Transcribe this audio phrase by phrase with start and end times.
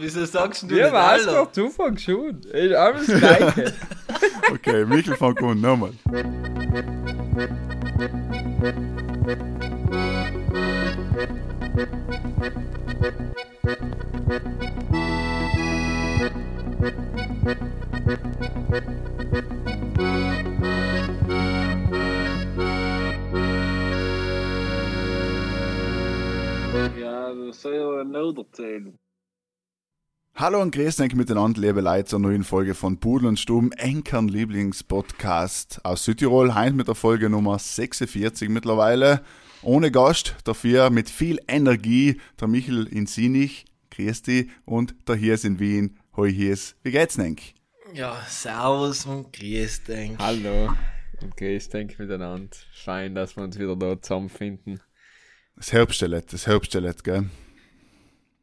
[0.00, 1.44] Wieso sagst du Ja, nicht was Hallo?
[1.44, 2.40] doch, du fängst schon.
[2.42, 3.72] Ist alles das Gleiche.
[4.52, 5.92] Okay, Michel fängt an, nochmal.
[26.98, 28.98] Ja, das soll ja nicht erzählen.
[30.40, 34.26] Hallo und grüß euch miteinander, liebe Leute, zur neuen Folge von Pudel und Stuben, Enkern
[34.26, 36.54] Lieblingspodcast aus Südtirol.
[36.54, 39.20] Heute mit der Folge Nummer 46 mittlerweile.
[39.60, 45.44] Ohne Gast, dafür mit viel Energie, der Michel in Sinich, grüß dich, und der Hies
[45.44, 46.74] in Wien, hoi Hies.
[46.82, 47.36] Wie geht's denn?
[47.92, 50.12] Ja, servus und grüß dich.
[50.18, 50.72] Hallo.
[51.20, 52.56] Und grüß denk miteinander.
[52.72, 54.80] Fein, dass wir uns wieder da zusammenfinden.
[55.56, 57.28] Das Herbststellet, das Herbststellet, gell?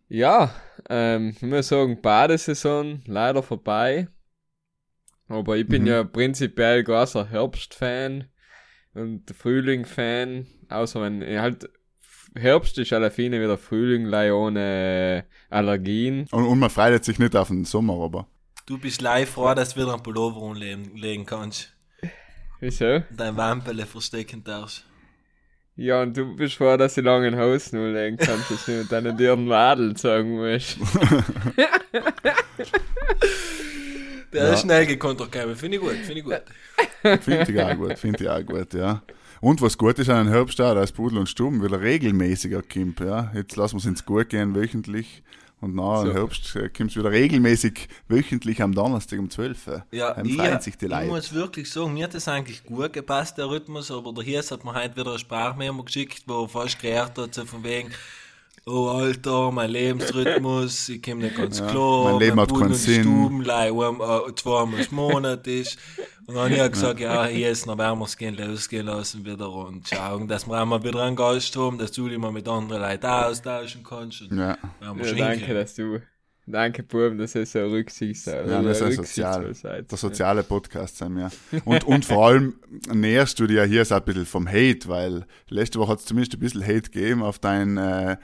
[0.09, 0.53] Ja,
[0.89, 4.07] ähm, ich muss sagen, Badesaison leider vorbei.
[5.27, 5.87] Aber ich bin Mhm.
[5.87, 8.25] ja prinzipiell großer Herbstfan
[8.93, 10.47] und Frühling-Fan.
[10.69, 11.69] Außer wenn ich halt
[12.35, 16.27] Herbst ist alle viele wieder Frühling, leider ohne Allergien.
[16.31, 18.27] Und, und man freut sich nicht auf den Sommer, aber.
[18.65, 21.73] Du bist live froh, dass du wieder einen Pullover umlegen legen kannst.
[22.59, 23.03] Wieso?
[23.15, 24.85] Dein Wampele verstecken darfst.
[25.77, 28.71] Ja, und du bist froh, dass ich lange in Haus nur legen kannst, dass du
[28.71, 30.77] mit deinen Dirnen Madel sagen musst.
[34.33, 34.53] Der Ja.
[34.53, 36.41] ist schnell gekonnt, okay, finde ich gut, finde ich gut.
[37.21, 39.01] Finde ich auch gut, finde ich auch gut, ja.
[39.39, 42.61] Und was gut ist an einem Herbst auch, da ist Pudel und Stuben wieder regelmäßiger
[42.63, 43.31] kommt, ja.
[43.33, 45.23] Jetzt lassen wir es ins Gut gehen, wöchentlich.
[45.59, 46.09] Und nach So.
[46.09, 49.85] im Herbst äh, kommt es wieder regelmäßig, wöchentlich am Donnerstag um 12 Uhr.
[49.91, 51.07] Ja, Dann ich, sich die ich Leute.
[51.07, 54.63] muss wirklich sagen, mir hat das eigentlich gut gepasst, der Rhythmus, aber der Hies hat
[54.63, 57.89] mir heute wieder eine Sprachmemo geschickt, wo fast gerät hat, so von wegen,
[58.67, 62.73] oh Alter, mein Lebensrhythmus, ich komme nicht ganz Ja, klar, mein Leben hat Bund keinen
[62.73, 63.03] Sinn.
[63.03, 65.77] Stubenlei, um, äh, zweimal im Monat ist.
[66.27, 69.87] Und dann habe ich gesagt, ja, dann werden wir es gehen, losgehen lassen wieder und
[69.87, 73.05] schauen, dass wir einmal wieder einen Gast haben, dass du dich mal mit anderen Leuten
[73.05, 74.23] austauschen kannst.
[74.23, 75.99] Und Ja, Ja, danke, dass du.
[76.49, 79.41] Danke, Buben, dass ihr so rücksichts ja das ist ja sozial.
[79.41, 79.83] rücksichtsvoll.
[79.83, 81.29] Der soziale Podcast sind wir.
[81.65, 82.55] Und, und vor allem
[82.93, 86.35] näherst du dir hier so ein bisschen vom Hate, weil letzte Woche hat es zumindest
[86.35, 88.15] ein bisschen Hate gegeben auf dein äh,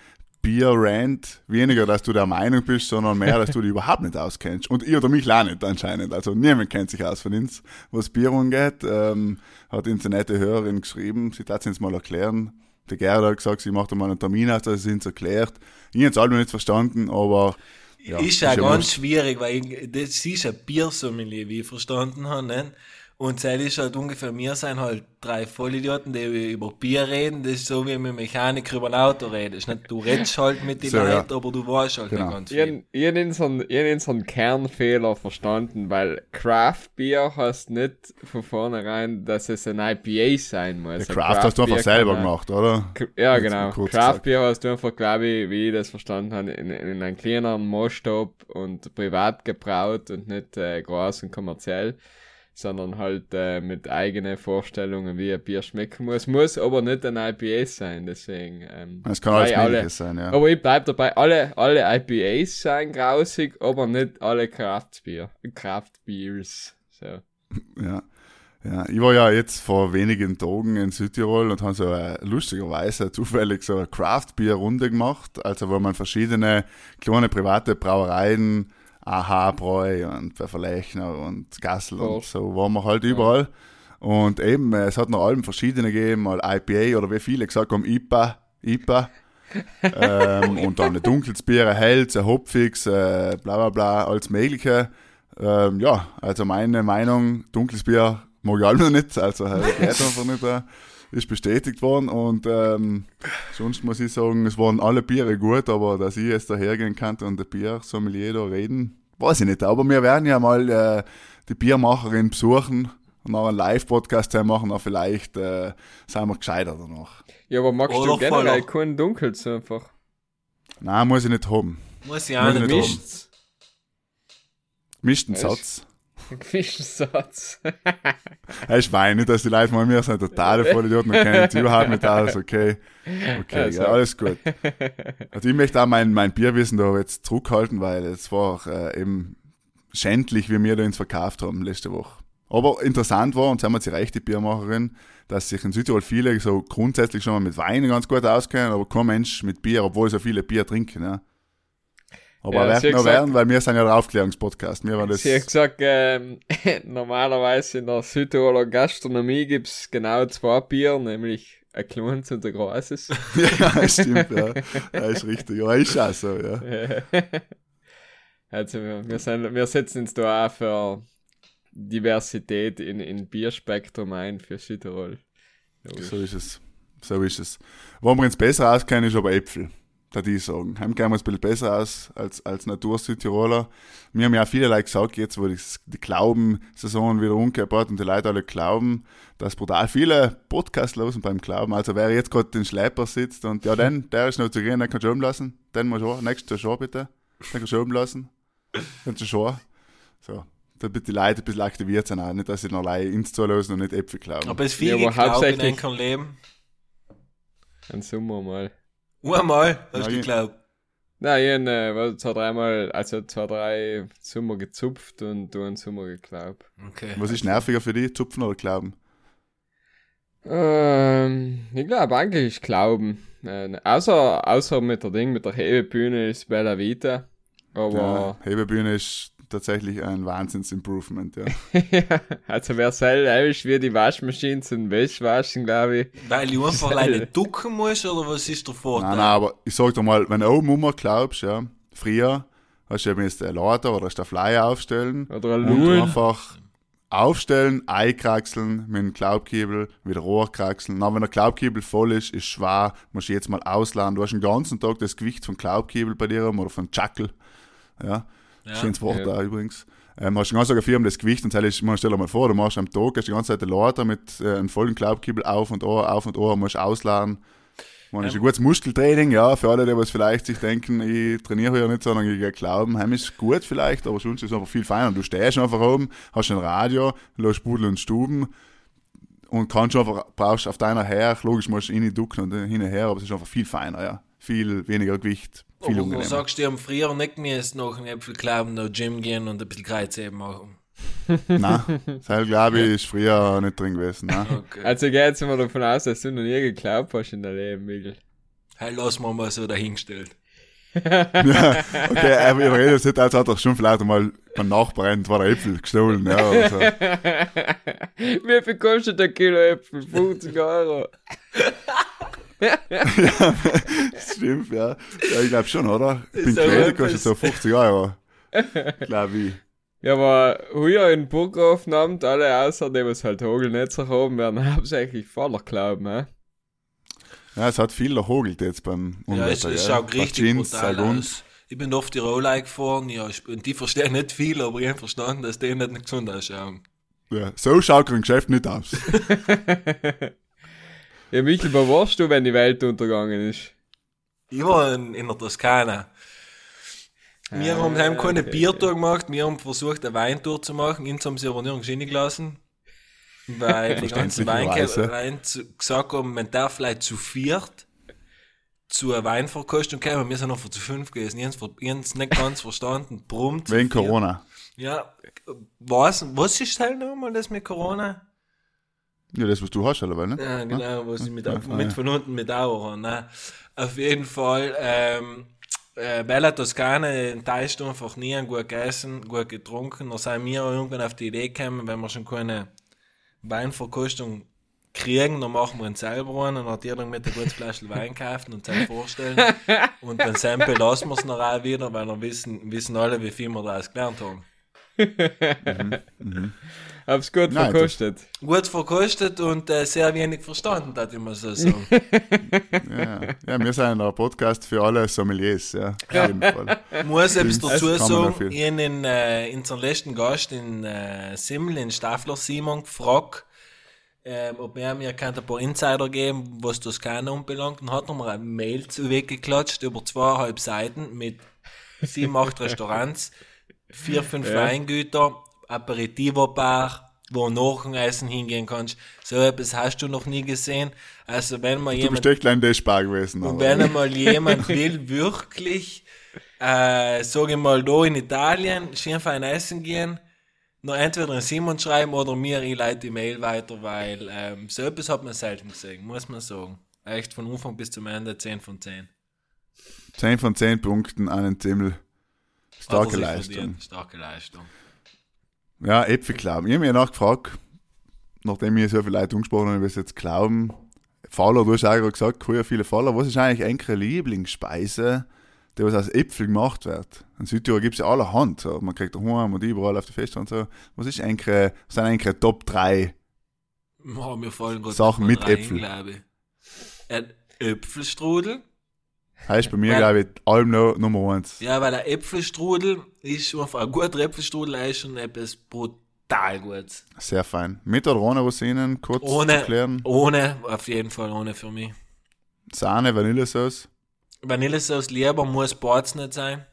[0.43, 1.41] Bier-Rant.
[1.47, 4.69] Weniger, dass du der Meinung bist, sondern mehr, dass du dich überhaupt nicht auskennst.
[4.69, 6.13] Und ich oder mich auch nicht anscheinend.
[6.13, 8.83] Also niemand kennt sich aus von uns, was Bier angeht.
[8.83, 9.39] Ähm,
[9.69, 12.51] hat uns eine nette Hörerin geschrieben, sie tat es uns mal erklären.
[12.89, 15.53] Der Gerhard hat gesagt, sie macht einmal einen Termin aus, dass es uns erklärt.
[15.93, 17.55] Ich habe es alle nicht verstanden, aber
[18.03, 22.45] ja, ist ja ganz schwierig, weil ich, das ist ein Biersommelier, wie ich verstanden habe.
[22.45, 22.73] Ne?
[23.17, 27.43] Und das ist halt ungefähr, wir sind halt drei Vollidioten, die über Bier reden.
[27.43, 29.67] Das ist so, wie mit einem Mechaniker über ein Auto redest.
[29.69, 29.89] Nicht?
[29.89, 31.19] Du redest halt mit den So, ja.
[31.19, 32.25] Leuten, aber du weißt halt Genau.
[32.25, 32.83] nicht ganz Ich viel.
[32.91, 39.23] ich ich hab in so einen Kernfehler verstanden, weil Craft Beer heißt nicht von vornherein,
[39.25, 41.07] dass es ein IPA sein muss.
[41.07, 42.93] Der Ein Craft hast du einfach Beer selber gemacht, oder?
[43.17, 43.71] Ja, Jetzt genau.
[43.71, 44.19] Craft.
[44.23, 47.65] Beer hast du einfach, glaube ich, wie ich das verstanden habe, in, in einem kleineren
[47.67, 51.97] Maßstab und privat gebraut und nicht äh, groß und kommerziell,
[52.53, 56.27] sondern halt äh, mit eigenen Vorstellungen, wie ein Bier schmecken muss.
[56.27, 58.63] Muss aber nicht ein IPA sein, deswegen.
[58.71, 60.31] Ähm, Es kann alles alle- sein, ja.
[60.31, 65.29] Aber ich bleib dabei, alle, alle IPAs seien grausig, aber nicht alle Craft Beer.
[65.55, 66.75] Craft Beers.
[66.91, 67.05] So.
[67.81, 68.03] Ja.
[68.65, 73.11] Ja, ich war ja jetzt vor wenigen Tagen in Südtirol und habe so äh, lustigerweise
[73.11, 76.63] zufällig so eine Craft-Bier-Runde gemacht, also wo man verschiedene
[77.01, 78.71] kleine private Brauereien,
[79.05, 82.31] AHA Bräu und Pfefferlechner und Gassel und Prost.
[82.31, 83.49] so, waren wir halt überall.
[83.99, 87.71] Und eben, äh, es hat noch allem verschiedene gegeben, mal IPA oder wie viele gesagt
[87.71, 89.09] haben, IPA, IPA.
[89.83, 94.29] ähm, und dann ein dunkles Bier, ein helles, ein hopfiges, äh, bla bla bla, alles
[94.29, 94.89] mögliche.
[95.39, 99.89] Ähm, ja, also meine Meinung, dunkles Bier mag ich auch noch nicht, also äh, geht
[99.89, 100.61] einfach nicht, äh,
[101.13, 103.05] ist bestätigt worden und ähm,
[103.53, 107.17] sonst muss ich sagen, es waren alle Biere gut, aber dass ich jetzt dahergehen kann
[107.17, 111.03] und der Bier-Sommelier da reden, weiß ich nicht, aber wir werden ja mal äh,
[111.49, 112.89] die Biermacherin besuchen
[113.23, 115.73] und noch einen Live-Podcast machen, dann vielleicht äh,
[116.07, 117.23] sind wir gescheiter danach.
[117.47, 118.65] Ja, aber magst Oder du generell voller.
[118.65, 119.89] keinen Dunkels einfach?
[120.79, 121.77] Nein, muss ich nicht haben.
[122.05, 123.29] Muss ich auch Muss nicht haben.
[125.01, 125.85] Gemischten Weißt- Satz.
[126.29, 127.59] Gemischten Satz.
[128.67, 131.89] Hey, ich meine dass die Leute mal mir sind totale Vollidioten, wir kennen uns überhaupt
[131.89, 132.77] nicht aus, okay.
[133.39, 133.81] Okay, Also.
[133.81, 134.37] ja, alles gut.
[135.31, 138.99] Also ich möchte auch mein, mein Bierwissen da jetzt zurückhalten, weil es war auch, äh,
[138.99, 139.35] eben
[139.93, 142.23] schändlich, wie wir da ins verkauft haben letzte Woche.
[142.49, 144.95] Aber interessant war, und sind wir jetzt die rechte Biermacherin,
[145.27, 148.87] dass sich in Südtirol viele so grundsätzlich schon mal mit Wein ganz gut auskennen, aber
[148.87, 151.03] kein Mensch mit Bier, obwohl so viele Bier trinken.
[151.03, 151.21] Ja.
[152.45, 154.85] Aber Ja, werden gesagt- werden, weil wir sind ja der Aufklärungspodcast.
[154.85, 155.23] Wir waren das.
[155.23, 156.39] Sie hat gesagt, ähm,
[156.83, 163.07] normalerweise in der Südtiroler Gastronomie gibt's genau zwei Bier, nämlich ein kleines und ein großes.
[163.59, 164.53] ja, stimmt, ja.
[164.93, 165.05] ja.
[165.07, 165.57] Ist richtig.
[165.57, 166.61] Ja, ist auch so, ja.
[168.49, 171.01] also wir, wir, sind, wir setzen uns da auch für
[171.71, 175.17] Diversität in, in Bierspektrum ein für Südtirol.
[175.83, 176.61] So ist es.
[177.01, 177.57] So ist es.
[178.01, 179.69] Wo wir uns besser auskennen, ist aber Äpfel.
[180.13, 180.79] Da die sagen.
[180.79, 183.67] Heim kennen wir uns ein bisschen besser aus als, als Natur-Südtiroler.
[184.13, 185.57] Wir haben ja auch viele Leute gesagt, jetzt wo die,
[185.87, 189.05] die Glauben-Saison wieder umgekehrt hat und die Leute alle glauben,
[189.39, 191.73] dass brutal viele Podcasts losen beim Glauben.
[191.73, 194.79] Also wer jetzt gerade den Schlepper sitzt und ja, den, der ist noch zu gehen,
[194.79, 195.57] den kannst du oben lassen.
[195.73, 196.23] Den mal schon.
[196.23, 197.09] Nächstes schon bitte.
[197.39, 198.29] Den kannst du oben lassen.
[199.07, 199.57] Den du schon.
[200.21, 200.45] So.
[200.77, 203.65] Damit die Leute ein bisschen aktiviert sind, auch nicht, dass sie noch Leute ins zuhören
[203.71, 204.47] und nicht Äpfel glauben.
[204.47, 206.37] Aber es viel Ja, aber in hauptsächlich- kann leben.
[207.91, 208.71] Ein Sommer mal.
[209.23, 210.55] Einmal hast Ja, du geglaubt.
[211.19, 215.77] Nein, ich habe äh, war zwei, dreimal, also zwei, drei Sommer gezupft und du einen
[215.77, 216.69] Sommer geglaubt.
[216.87, 217.13] Okay.
[217.17, 218.93] Was ist nerviger für dich, Zupfen oder Glauben?
[220.45, 223.25] Ähm, ich glaube eigentlich Glauben.
[223.43, 227.27] Äh, außer, außer mit der Ding, mit der Hebebühne ist Bella Vita.
[227.73, 231.45] Aber, Ja, Hebebühne ist tatsächlich ein Wahnsinns-Improvement, ja.
[231.91, 236.07] ja, also wer selber ist wie die Waschmaschine zum Wäschwaschen, glaube ich.
[236.27, 239.09] Weil du einfach alleine ducken musst, oder was ist der Vorteil?
[239.09, 241.63] Nein, nein, aber ich sag dir mal, wenn du oben rum glaubst, ja,
[241.93, 242.45] früher
[242.89, 246.01] hast du eben jetzt den Lader oder hast du den Flyer aufstellen Oder ein und
[246.01, 246.57] einfach
[247.09, 250.97] aufstellen, einkraxeln mit dem Glaubkiebel, wieder hochkraxeln.
[250.97, 254.15] Na, wenn der Glaubkiebel voll ist, ist schwer, musst du jetzt mal ausladen.
[254.15, 257.29] Du hast den ganzen Tag das Gewicht vom Glaubkiebel bei dir rum oder vom Chackel.
[258.03, 258.25] Ja,
[258.65, 258.75] Ja.
[258.75, 259.25] schönes Wort Ja.
[259.25, 259.85] da übrigens.
[260.17, 262.47] Ähm, hast ganzen Tag auf Firma das Gewicht und das man stell dir mal vor,
[262.47, 265.71] du machst am Tag, hast die ganze Zeit Lader mit äh, einem vollen Glaubkiebel auf
[265.71, 267.39] und an, auf und an, musst ausladen.
[268.11, 271.79] Man ist ein gutes Muskeltraining, ja, für alle, die was vielleicht sich denken, ich trainiere
[271.79, 274.83] ja nicht, sondern ich glauben, heim ist gut vielleicht, aber sonst ist es einfach viel
[274.83, 275.11] feiner.
[275.11, 278.49] Du stehst einfach oben, hast ein Radio, lässt Pudel und Stuben
[279.47, 282.87] und kannst einfach, brauchst auf deiner her, logisch musst du rein ducken und hin und
[282.87, 284.21] her, aber es ist einfach viel feiner, ja.
[284.43, 288.33] Viel weniger Gewicht, viel aber du sagst, die haben früher nicht müssen nach dem Äpfel
[288.33, 290.75] glauben, noch Gym gehen und ein bisschen Kreuzheben machen.
[291.47, 294.29] Nein, das glaube ich ist früher nicht drin gewesen.
[294.51, 294.83] Okay.
[294.83, 297.85] Also geh jetzt mal davon aus, dass du noch nie geglaubt hast in deinem Leben,
[297.85, 298.17] Miguel.
[298.75, 300.31] Hey, lass mal mal so dahingestellt.
[300.93, 305.23] ja, okay, aber ich rede jetzt nicht, als hat er schon vielleicht einmal beim Nachbarn
[305.23, 306.25] zwei Äpfel gestohlen.
[306.27, 306.79] Ja, also.
[308.17, 310.01] Wie viel kostet ein Kilo Äpfel?
[310.01, 311.07] 50 Euro.
[312.89, 314.89] Das stimmt, ja.
[315.33, 316.23] ja ich glaube schon, oder?
[316.33, 318.13] Ich bin Quelle, kostet etwas- so 50 Euro.
[319.01, 319.53] Glaube ich.
[320.01, 325.25] Ja, aber hier in Burghof nimmt alle außer die, was halt Hogelnetzer haben, werden hauptsächlich
[325.27, 326.25] voller glauben, hä?
[327.55, 329.69] Ja, es hat viel erhogelt jetzt beim Ja, es, Unwetter.
[329.75, 329.95] es gell?
[329.95, 331.43] schaut richtig Jeans, brutal aus.
[331.69, 334.99] Ich bin oft Tirol gefahren, ja, ich- und die verstehen nicht viel, aber ich habe
[334.99, 336.81] verstanden, dass die nicht gesund ausschauen.
[337.29, 338.91] Ja, so schaut ein Geschäft nicht aus.
[341.33, 343.71] Ja, Michael, wo warst du, wenn die Welt untergegangen ist?
[344.51, 346.07] Ich war in, in der Toskana.
[347.49, 348.51] Wir haben heim keine okay.
[348.51, 352.59] Biertour gemacht, wir haben versucht, eine Weintour zu machen, uns haben sie aber nirgends reingelassen.
[353.47, 355.01] Weil die ganzen Verständlicherweise.
[355.01, 357.87] Weinkeller Wein zu, gesagt haben, man darf vielleicht zu viert
[358.87, 361.39] zu einer Weinverkostung kommen, wir sind noch zu fünf gewesen.
[361.39, 363.23] Ich habe es nicht ganz verstanden.
[363.27, 363.71] Brummt.
[363.71, 363.89] Wegen.
[363.89, 364.45] Corona.
[364.75, 365.11] Ja,
[365.79, 368.21] was, was ist halt nochmal das mit Corona?
[369.35, 370.37] Ja, das, was du hast, aber ne?
[370.39, 371.89] Ja, genau, was ich mit, Ja, mit ja.
[371.89, 373.27] von unten mit Auer, ne?
[373.75, 375.45] Auf jeden Fall, ähm,
[375.95, 380.11] äh, Bella Toskana enttäuscht einfach nie, gut gegessen, gut getrunken.
[380.11, 382.67] Da sind wir irgendwann auf die Idee gekommen, wenn wir schon keine
[383.41, 384.45] Weinverkostung
[384.93, 388.13] kriegen, dann machen wir uns selber einen und hat jeder mit einer guten Flasche Wein
[388.13, 389.37] kaufen und sich vorstellen.
[390.01, 393.31] Und dann Sample lassen wir es noch auch wieder, weil dann wissen, wissen alle, wie
[393.31, 394.43] viel wir daraus gelernt haben.
[397.05, 398.21] Hab's gut Nein, verkostet.
[398.39, 401.85] Gut verkostet und äh, sehr wenig verstanden, das ich mal so sagen.
[402.89, 403.21] Ja.
[403.47, 405.89] ja, wir sind ein Podcast für alle Sommeliers, ja.
[405.89, 406.79] Auf jeden Fall.
[407.05, 411.77] muss Stimmt, dazu das sagen, ich habe in, äh, unseren letzten Gast in äh, Simmel,
[411.77, 413.45] in Staffler Simon, gefragt,
[414.25, 418.07] ähm, ob er mir kann ein paar Insider geben, was das Toskana anbelangt, und hat
[418.07, 421.39] nochmal ein Mail zu weggeklatscht über zweieinhalb Seiten mit
[422.01, 423.31] sieben, acht Restaurants,
[423.89, 424.55] vier, fünf Ja.
[424.55, 428.97] Weingüter, Aperitivo-Bar, wo du nach dem Essen hingehen kannst.
[429.23, 430.91] So etwas hast du noch nie gesehen.
[431.25, 433.43] Also wenn mal Du jemand bist echt klein der Spar gewesen.
[433.43, 436.03] und wenn einmal jemand will, wirklich,
[436.59, 440.19] äh, sage ich mal, da in Italien schön fein essen gehen,
[440.81, 444.81] noch entweder an Simon schreiben oder mir, ich leite die Mail weiter, weil ähm, so
[444.83, 446.77] etwas hat man selten gesehen, muss man sagen.
[447.05, 449.07] Echt von Anfang bis zum Ende 10 von 10.
[450.17, 451.97] 10 von 10 Punkten an den Zimmel.
[452.79, 453.75] Starke Leistung.
[453.79, 454.61] Starke Leistung.
[455.85, 456.67] Ja, Äpfelklauben.
[456.67, 457.57] Ich habe mich nachgefragt,
[458.43, 460.71] nachdem ich so viele Leute angesprochen habe, was jetzt glauben.
[461.29, 463.15] Faller, du hast auch gerade gesagt, früher viele Faller.
[463.15, 465.25] Was ist eigentlich eure Lieblingsspeise,
[465.77, 467.25] die was aus Äpfel gemacht wird?
[467.39, 468.61] In Südtirol gibt es ja allerhand.
[468.61, 468.79] So.
[468.81, 470.67] Man kriegt daheim und überall auf der Feste und so.
[470.95, 473.13] Was ist eigentlich, was sind eigentlich die Top 3?
[474.15, 474.37] Oh,
[474.91, 476.23] Sachen mit rein, Äpfel.
[477.59, 478.61] Äpfelstrudel.
[479.47, 481.59] Heißt bei mir, glaube ich, allem noch Nummer eins.
[481.59, 487.05] Ja, weil der Äpfelstrudel ist einfach ein guter Äpfelstrudel ist schon etwas brutal Gutes.
[487.17, 487.81] Sehr fein.
[487.83, 490.01] Mit oder ohne Rosinen, kurz zu Ohne, klären.
[490.05, 491.91] ohne, auf jeden Fall ohne für mich.
[492.73, 493.89] Sahne, Vanillesauce.
[494.41, 496.65] Vanillesauce lieber muss Borz nicht sein.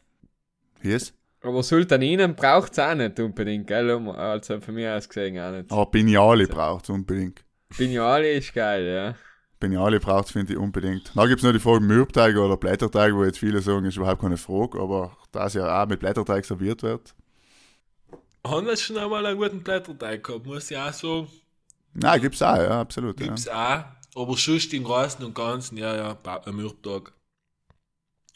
[0.81, 1.13] Hier ist.
[1.43, 3.91] Aber Sultaninen braucht's auch nicht unbedingt, gell?
[4.11, 5.73] Also von mir aus gesehen auch nicht.
[5.73, 7.43] Aber Bignali braucht es unbedingt.
[7.77, 9.15] Bignali ist geil, ja.
[9.61, 11.13] Bignali braucht es, finde ich, unbedingt.
[11.15, 14.21] Dann gibt es noch die Frage Mürbteig oder Blätterteig, wo jetzt viele sagen, ist überhaupt
[14.23, 17.15] keine Frage, aber da es ja auch mit Blätterteig serviert wird.
[18.47, 21.29] Haben wir schon einmal einen guten Blätterteig gehabt, muss ich auch sagen.
[21.93, 23.21] Nein, gibt's auch, ja, absolut.
[23.21, 23.27] Ja.
[23.27, 23.85] Gibt's auch.
[24.17, 26.43] Aber sonst im Großen und Ganzen, ja, ja, ba-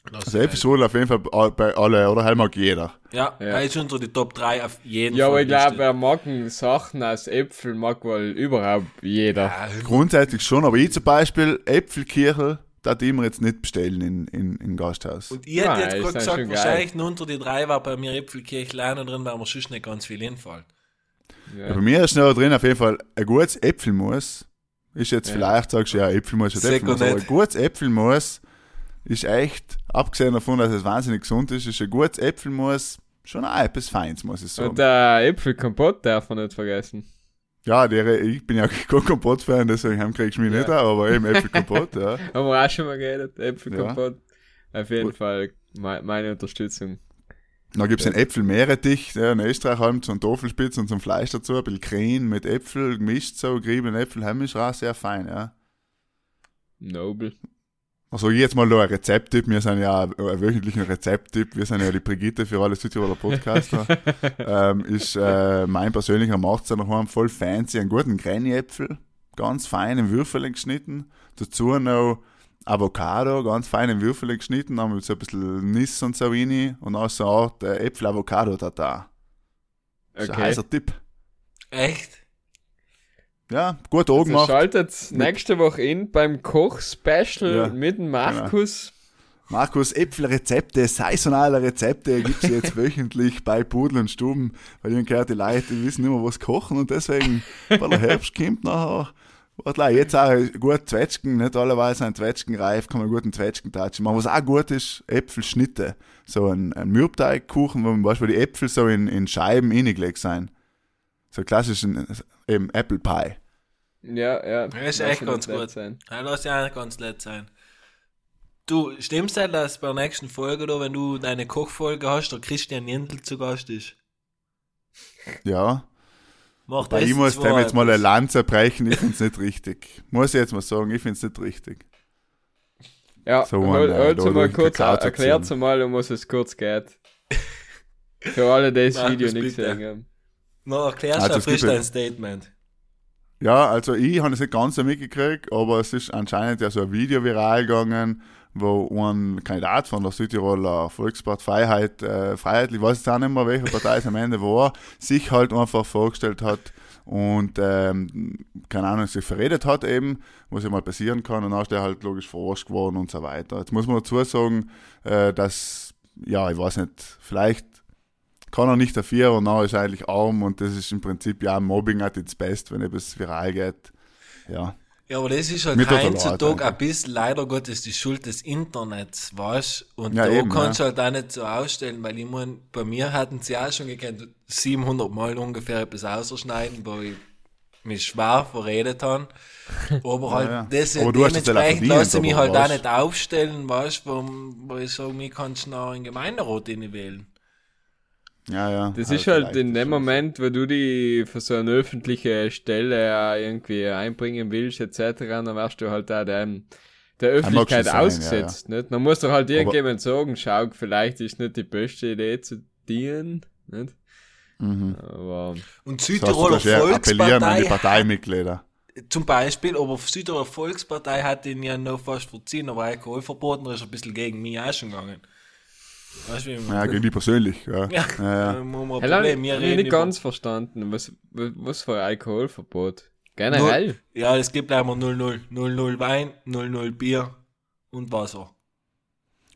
[0.06, 0.12] ein.
[0.12, 2.94] Das Also ist Äpfelstrudel auf jeden Fall all- bei alle, oder halt mag jeder.
[3.12, 3.46] Ja, Ja.
[3.46, 5.30] er ist unter die Top 3 auf jeden Ja, Fall.
[5.32, 9.42] aber ich glaube, wer mag Sachen aus Äpfeln, mag wohl überhaupt jeder.
[9.44, 14.26] Ja, Grundsätzlich schon, aber ich zum Beispiel Äpfelkirchel, da die wir jetzt nicht bestellen in,
[14.28, 15.30] in, in Gasthaus.
[15.30, 16.48] Und ich hätte Nein, jetzt gerade gesagt, geil.
[16.50, 20.04] wahrscheinlich nur unter die drei war bei mir Äpfelkirchleiner drin, weil mir sonst nicht ganz
[20.06, 20.64] viel hinfällt.
[21.56, 21.74] Ja, Ja.
[21.74, 24.44] bei mir ist noch drin auf jeden Fall ein gutes Äpfelmus.
[24.94, 25.34] Ist jetzt Ja.
[25.34, 28.40] vielleicht, sagst du, ja, Äpfelmus ist Sehr Äpfelmus, gut aber ein gutes Äpfelmus
[29.06, 33.58] ist echt, abgesehen davon, dass es wahnsinnig gesund ist, ist ein gutes Äpfelmus schon auch
[33.58, 34.70] etwas Feins, muss ich sagen.
[34.70, 37.04] Und der Äpfelkompott darf man nicht vergessen.
[37.64, 40.58] Ja, der, ich bin ja kein Kompott-Fan, deswegen kriegst du mich Ja.
[40.58, 42.18] nicht, aber eben Äpfelkompott, ja.
[42.34, 44.18] Haben wir auch schon mal geredet, Äpfelkompott.
[44.74, 45.16] Auf jeden Gut.
[45.16, 46.98] Fall me- meine Unterstützung.
[47.76, 51.64] Dann gibt's den Äpfelmeerrettich, ja, in Österreich haben zum Tafelspitz und zum Fleisch dazu, ein
[51.64, 55.54] bisschen Creme mit Äpfel gemischt, so geriebene Äpfel, heim ist auch sehr fein, ja.
[56.78, 57.32] Noble.
[58.14, 61.90] Also jetzt mal noch ein Rezepttipp, wir sind ja ein wöchentlicher Rezepttipp, wir sind ja
[61.90, 63.88] die Brigitte für alle Südtiroler Podcaster,
[64.38, 68.98] ähm, ist äh, mein persönlicher macht daheim voll fancy, einen guten Granny-Äpfel,
[69.34, 72.22] ganz fein in Würfel geschnitten, dazu noch
[72.64, 76.76] Avocado, ganz fein in Würfel geschnitten, dann mit so ein bisschen Nis und so rein
[76.82, 79.10] und dann so eine Art äh, Äpfel-Avocado-Tata.
[80.12, 80.42] Das ist ein Okay.
[80.44, 80.92] heißer Tipp.
[81.70, 82.23] Echt?
[83.50, 84.46] Ja, gut Augen Also gemacht.
[84.48, 88.92] schaltet nächste Woche in beim Koch-Special Ja, mit dem Markus.
[89.50, 95.28] Markus, Äpfelrezepte, saisonale Rezepte gibt es jetzt wöchentlich bei Pudel und Stuben, weil ich gehört,
[95.28, 99.10] die Leute die wissen immer, was kochen und deswegen, weil der Herbst kommt nachher,
[99.56, 104.06] warte, jetzt auch gut Zwetschgen, nicht allerweise sind Zwetschgen reif, kann man guten Zwetschgen touchen.
[104.06, 105.94] Was auch gut ist, Äpfelschnitte.
[106.24, 110.50] So ein, ein Mürbteigkuchen, wo man beispielsweise die Äpfel so in, in Scheiben reingelegt sein.
[111.34, 112.06] So klassisch ein,
[112.46, 113.34] eben Apple Pie.
[114.02, 114.68] Ja, ja.
[114.68, 115.68] Das ist echt ganz gut.
[115.68, 115.98] Sein.
[116.08, 117.50] Ja, lass ja auch ganz nett sein.
[118.66, 122.40] Du, stimmt's denn, dass bei der nächsten Folge, da, wenn du deine Kochfolge hast, der
[122.40, 123.96] Christian Jendl zu Gast ist?
[125.42, 125.88] Ja.
[126.66, 127.96] Mach Bei das ihm muss dem jetzt mal eine.
[127.96, 130.04] Lanze brechen, ich find's nicht richtig.
[130.10, 131.84] Muss ich jetzt mal sagen, ich find's nicht richtig.
[133.26, 136.96] Ja, So äh, hol's da mal kurz, erklärt mal, um was es kurz geht.
[138.20, 140.13] Für alle, die das Video nicht gesehen haben.
[140.64, 142.50] Na, erklärst Also, frisch gibt- dein Statement.
[143.40, 146.82] Ja, also ich habe es nicht ganz so mitgekriegt, aber es ist anscheinend ja so
[146.82, 148.22] ein Video viral gegangen,
[148.54, 153.28] wo ein Kandidat von der Südtiroler Volkspartei Freiheit, äh, Freiheitlich, ich weiß jetzt auch nicht
[153.28, 156.72] mehr, welche Partei es am Ende war, sich halt einfach vorgestellt hat
[157.04, 161.62] und, ähm, keine Ahnung, sich verredet hat eben, was ja mal passieren kann und dann
[161.62, 163.58] ist der halt logisch verarscht geworden und so weiter.
[163.58, 164.70] Jetzt muss man dazu sagen,
[165.02, 165.92] äh, dass,
[166.24, 167.66] ja, ich weiß nicht, vielleicht
[168.54, 171.42] kann er nicht dafür und dann ist er eigentlich arm und das ist im Prinzip
[171.42, 173.92] ja Mobbing at its best, wenn etwas viral geht.
[174.48, 174.76] Ja.
[175.08, 179.86] Ja, aber das ist halt heutzutage ein bisschen leider Gottes die Schuld des Internets, weißt
[179.96, 182.84] Und Ja, da eben, kannst du halt auch nicht so ausstellen, weil ich mein, bei
[182.84, 187.16] mir hatten sie auch schon gekannt, 700 Mal ungefähr etwas ausschneiden, wo ich
[187.82, 189.26] mich schwer verredet habe.
[190.04, 190.66] Aber halt, ja.
[190.70, 194.24] das, Aber du ja dementsprechend lasse ich mich halt auch nicht aufstellen, weißt wo,
[194.68, 197.26] wo ich sage, mich kannst du noch in den Gemeinderat wählen.
[198.48, 198.90] Ja, ja.
[198.90, 203.40] Das Also ist halt in dem Moment, wo du die für so eine öffentliche Stelle
[203.40, 206.68] irgendwie einbringen willst, etc., dann wirst du halt da dem,
[207.20, 208.68] der Öffentlichkeit sein, ausgesetzt.
[208.68, 208.92] Nicht?
[208.92, 213.46] Dann muss doch halt irgendjemand sagen, schau, vielleicht ist nicht die beste Idee zu dienen.
[213.66, 213.94] Nicht?
[214.58, 214.96] Mhm.
[214.96, 218.64] Aber Und Das heißt, Südtiroler kannst ja appellieren an die Volkspartei, Parteimitglieder.
[219.08, 223.80] zum Beispiel, aber Südtiroler Volkspartei hat ihn ja noch fast verziehen, aber Alkoholverboten, da ist
[223.82, 225.20] er ein bisschen gegen mich auch schon gegangen.
[226.28, 227.88] Weißt du, wie Ja, gegen die persönlich, ja.
[227.90, 228.64] Ja, ja, ja.
[228.64, 229.42] wir ein Hey, Leute, Problem.
[229.42, 230.92] Wir ich hab reden nicht über- ganz verstanden.
[230.92, 233.10] Was, was, was für ein Alkoholverbot?
[233.36, 233.96] Generell?
[234.14, 235.40] Ja, es gibt einmal 0-0.
[235.50, 237.34] 0-0 Wein, 0-0 Bier
[237.90, 238.50] und Wasser.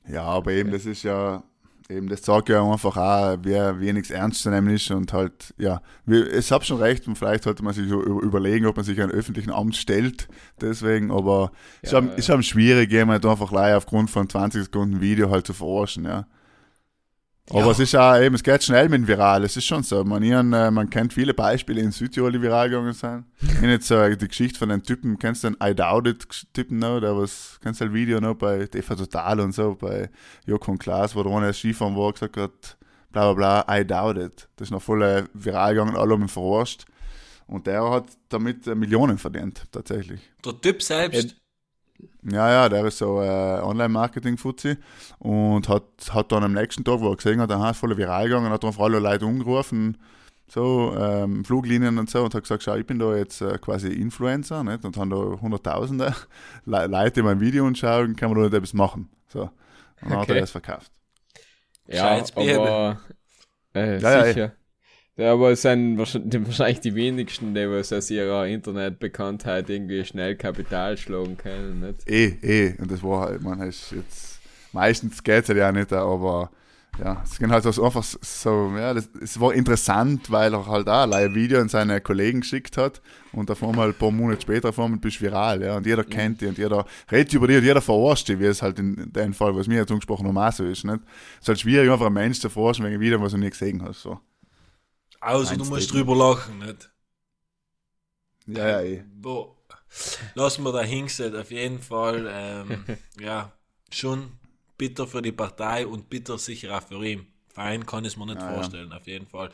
[0.08, 1.42] Ja, aber eben, das ist ja,
[1.88, 5.80] eben, das sagt ja einfach auch, wer wenig ernst zu nehmen ist und halt, ja,
[6.06, 8.84] wir- es hab schon recht und vielleicht sollte man sich so über- überlegen, ob man
[8.84, 10.28] sich einem öffentlichen Amt stellt,
[10.60, 15.00] deswegen, aber ist, Ja, schon, ist schon schwierig, jemand einfach gleich aufgrund von 20 Sekunden
[15.00, 16.26] Video halt zu verarschen, ja.
[17.50, 17.70] Aber Ja.
[17.70, 20.04] es ist auch eben, es geht schnell mit dem Viral, es ist schon so.
[20.04, 23.24] Man, ihren, äh, man kennt viele Beispiele in Südtirol, die viral gegangen sind.
[23.40, 26.26] Ich habe jetzt äh, die Geschichte von den Typen, kennst du den I Doubt It
[26.52, 30.10] Typen noch, der was, kennst du das Video noch bei TV Total und so, bei
[30.46, 32.76] Joko und Klaas, wo der eine Skifahren war, gesagt hat,
[33.12, 34.48] bla bla bla, I Doubt It.
[34.56, 36.84] Das ist noch voll äh, viral gegangen, alle haben ihn verarscht.
[37.46, 40.20] Und der hat damit äh, Millionen verdient, tatsächlich.
[40.44, 41.34] Der Typ selbst,
[42.22, 44.76] Ja, ja, der ist so äh, Online-Marketing-Fuzzi
[45.18, 48.24] und hat, hat dann am nächsten Tag, wo er gesehen hat, aha, ist voll viral
[48.28, 49.96] gegangen, hat dann auf alle Leute umgerufen,
[50.46, 53.88] so ähm, Fluglinien und so und hat gesagt, schau, ich bin da jetzt äh, quasi
[53.88, 54.84] Influencer nicht?
[54.84, 56.14] und haben da Hunderttausende
[56.66, 59.08] Le Leute, mein Video anschauen, kann man da nicht etwas machen.
[59.28, 59.50] So.
[60.00, 60.34] Und dann hat Okay.
[60.34, 60.92] er das verkauft.
[61.86, 62.54] Ja, Baby.
[62.54, 63.00] aber
[63.74, 64.46] äh, Ja, ja, sicher.
[64.46, 64.52] Ja,
[65.18, 71.36] aber es sind wahrscheinlich die, wenigsten, die was aus ihrer Internetbekanntheit irgendwie schnell Kapital schlagen
[71.36, 71.80] können.
[71.80, 72.08] Nicht?
[72.08, 74.38] Eh, eh, und das war halt, man, ist jetzt,
[74.72, 76.50] meistens geht es halt ja nicht, aber
[77.02, 80.88] ja, es ging halt so einfach so, ja, das, es war interessant, weil er halt
[80.88, 83.00] auch ein Video an seine Kollegen geschickt hat
[83.32, 86.02] und auf einmal ein paar Monate später auf einmal bist du viral, ja, und jeder
[86.04, 89.12] kennt die und jeder redet über die und jeder verarscht die, wie es halt in
[89.12, 91.00] dem Fall, was mir jetzt angesprochen haben, auch so ist, nicht?
[91.36, 93.50] Es ist halt schwierig, einfach einen Menschen zu verarschen wegen einem Video, was du nie
[93.50, 94.18] gesehen hast, so.
[95.20, 96.90] Außer du Ein musst drüber lachen, nicht?
[98.46, 99.04] Ja, ja, eh.
[99.04, 99.54] Boah.
[100.34, 102.84] Lassen wir da hingestellt, auf jeden Fall, ähm,
[103.20, 103.52] ja,
[103.90, 104.32] schon
[104.76, 107.26] bitter für die Partei und bitter sicher auch für ihn.
[107.48, 108.54] Fein kann ich es mir nicht Ja, ja.
[108.54, 109.50] vorstellen, auf jeden Fall.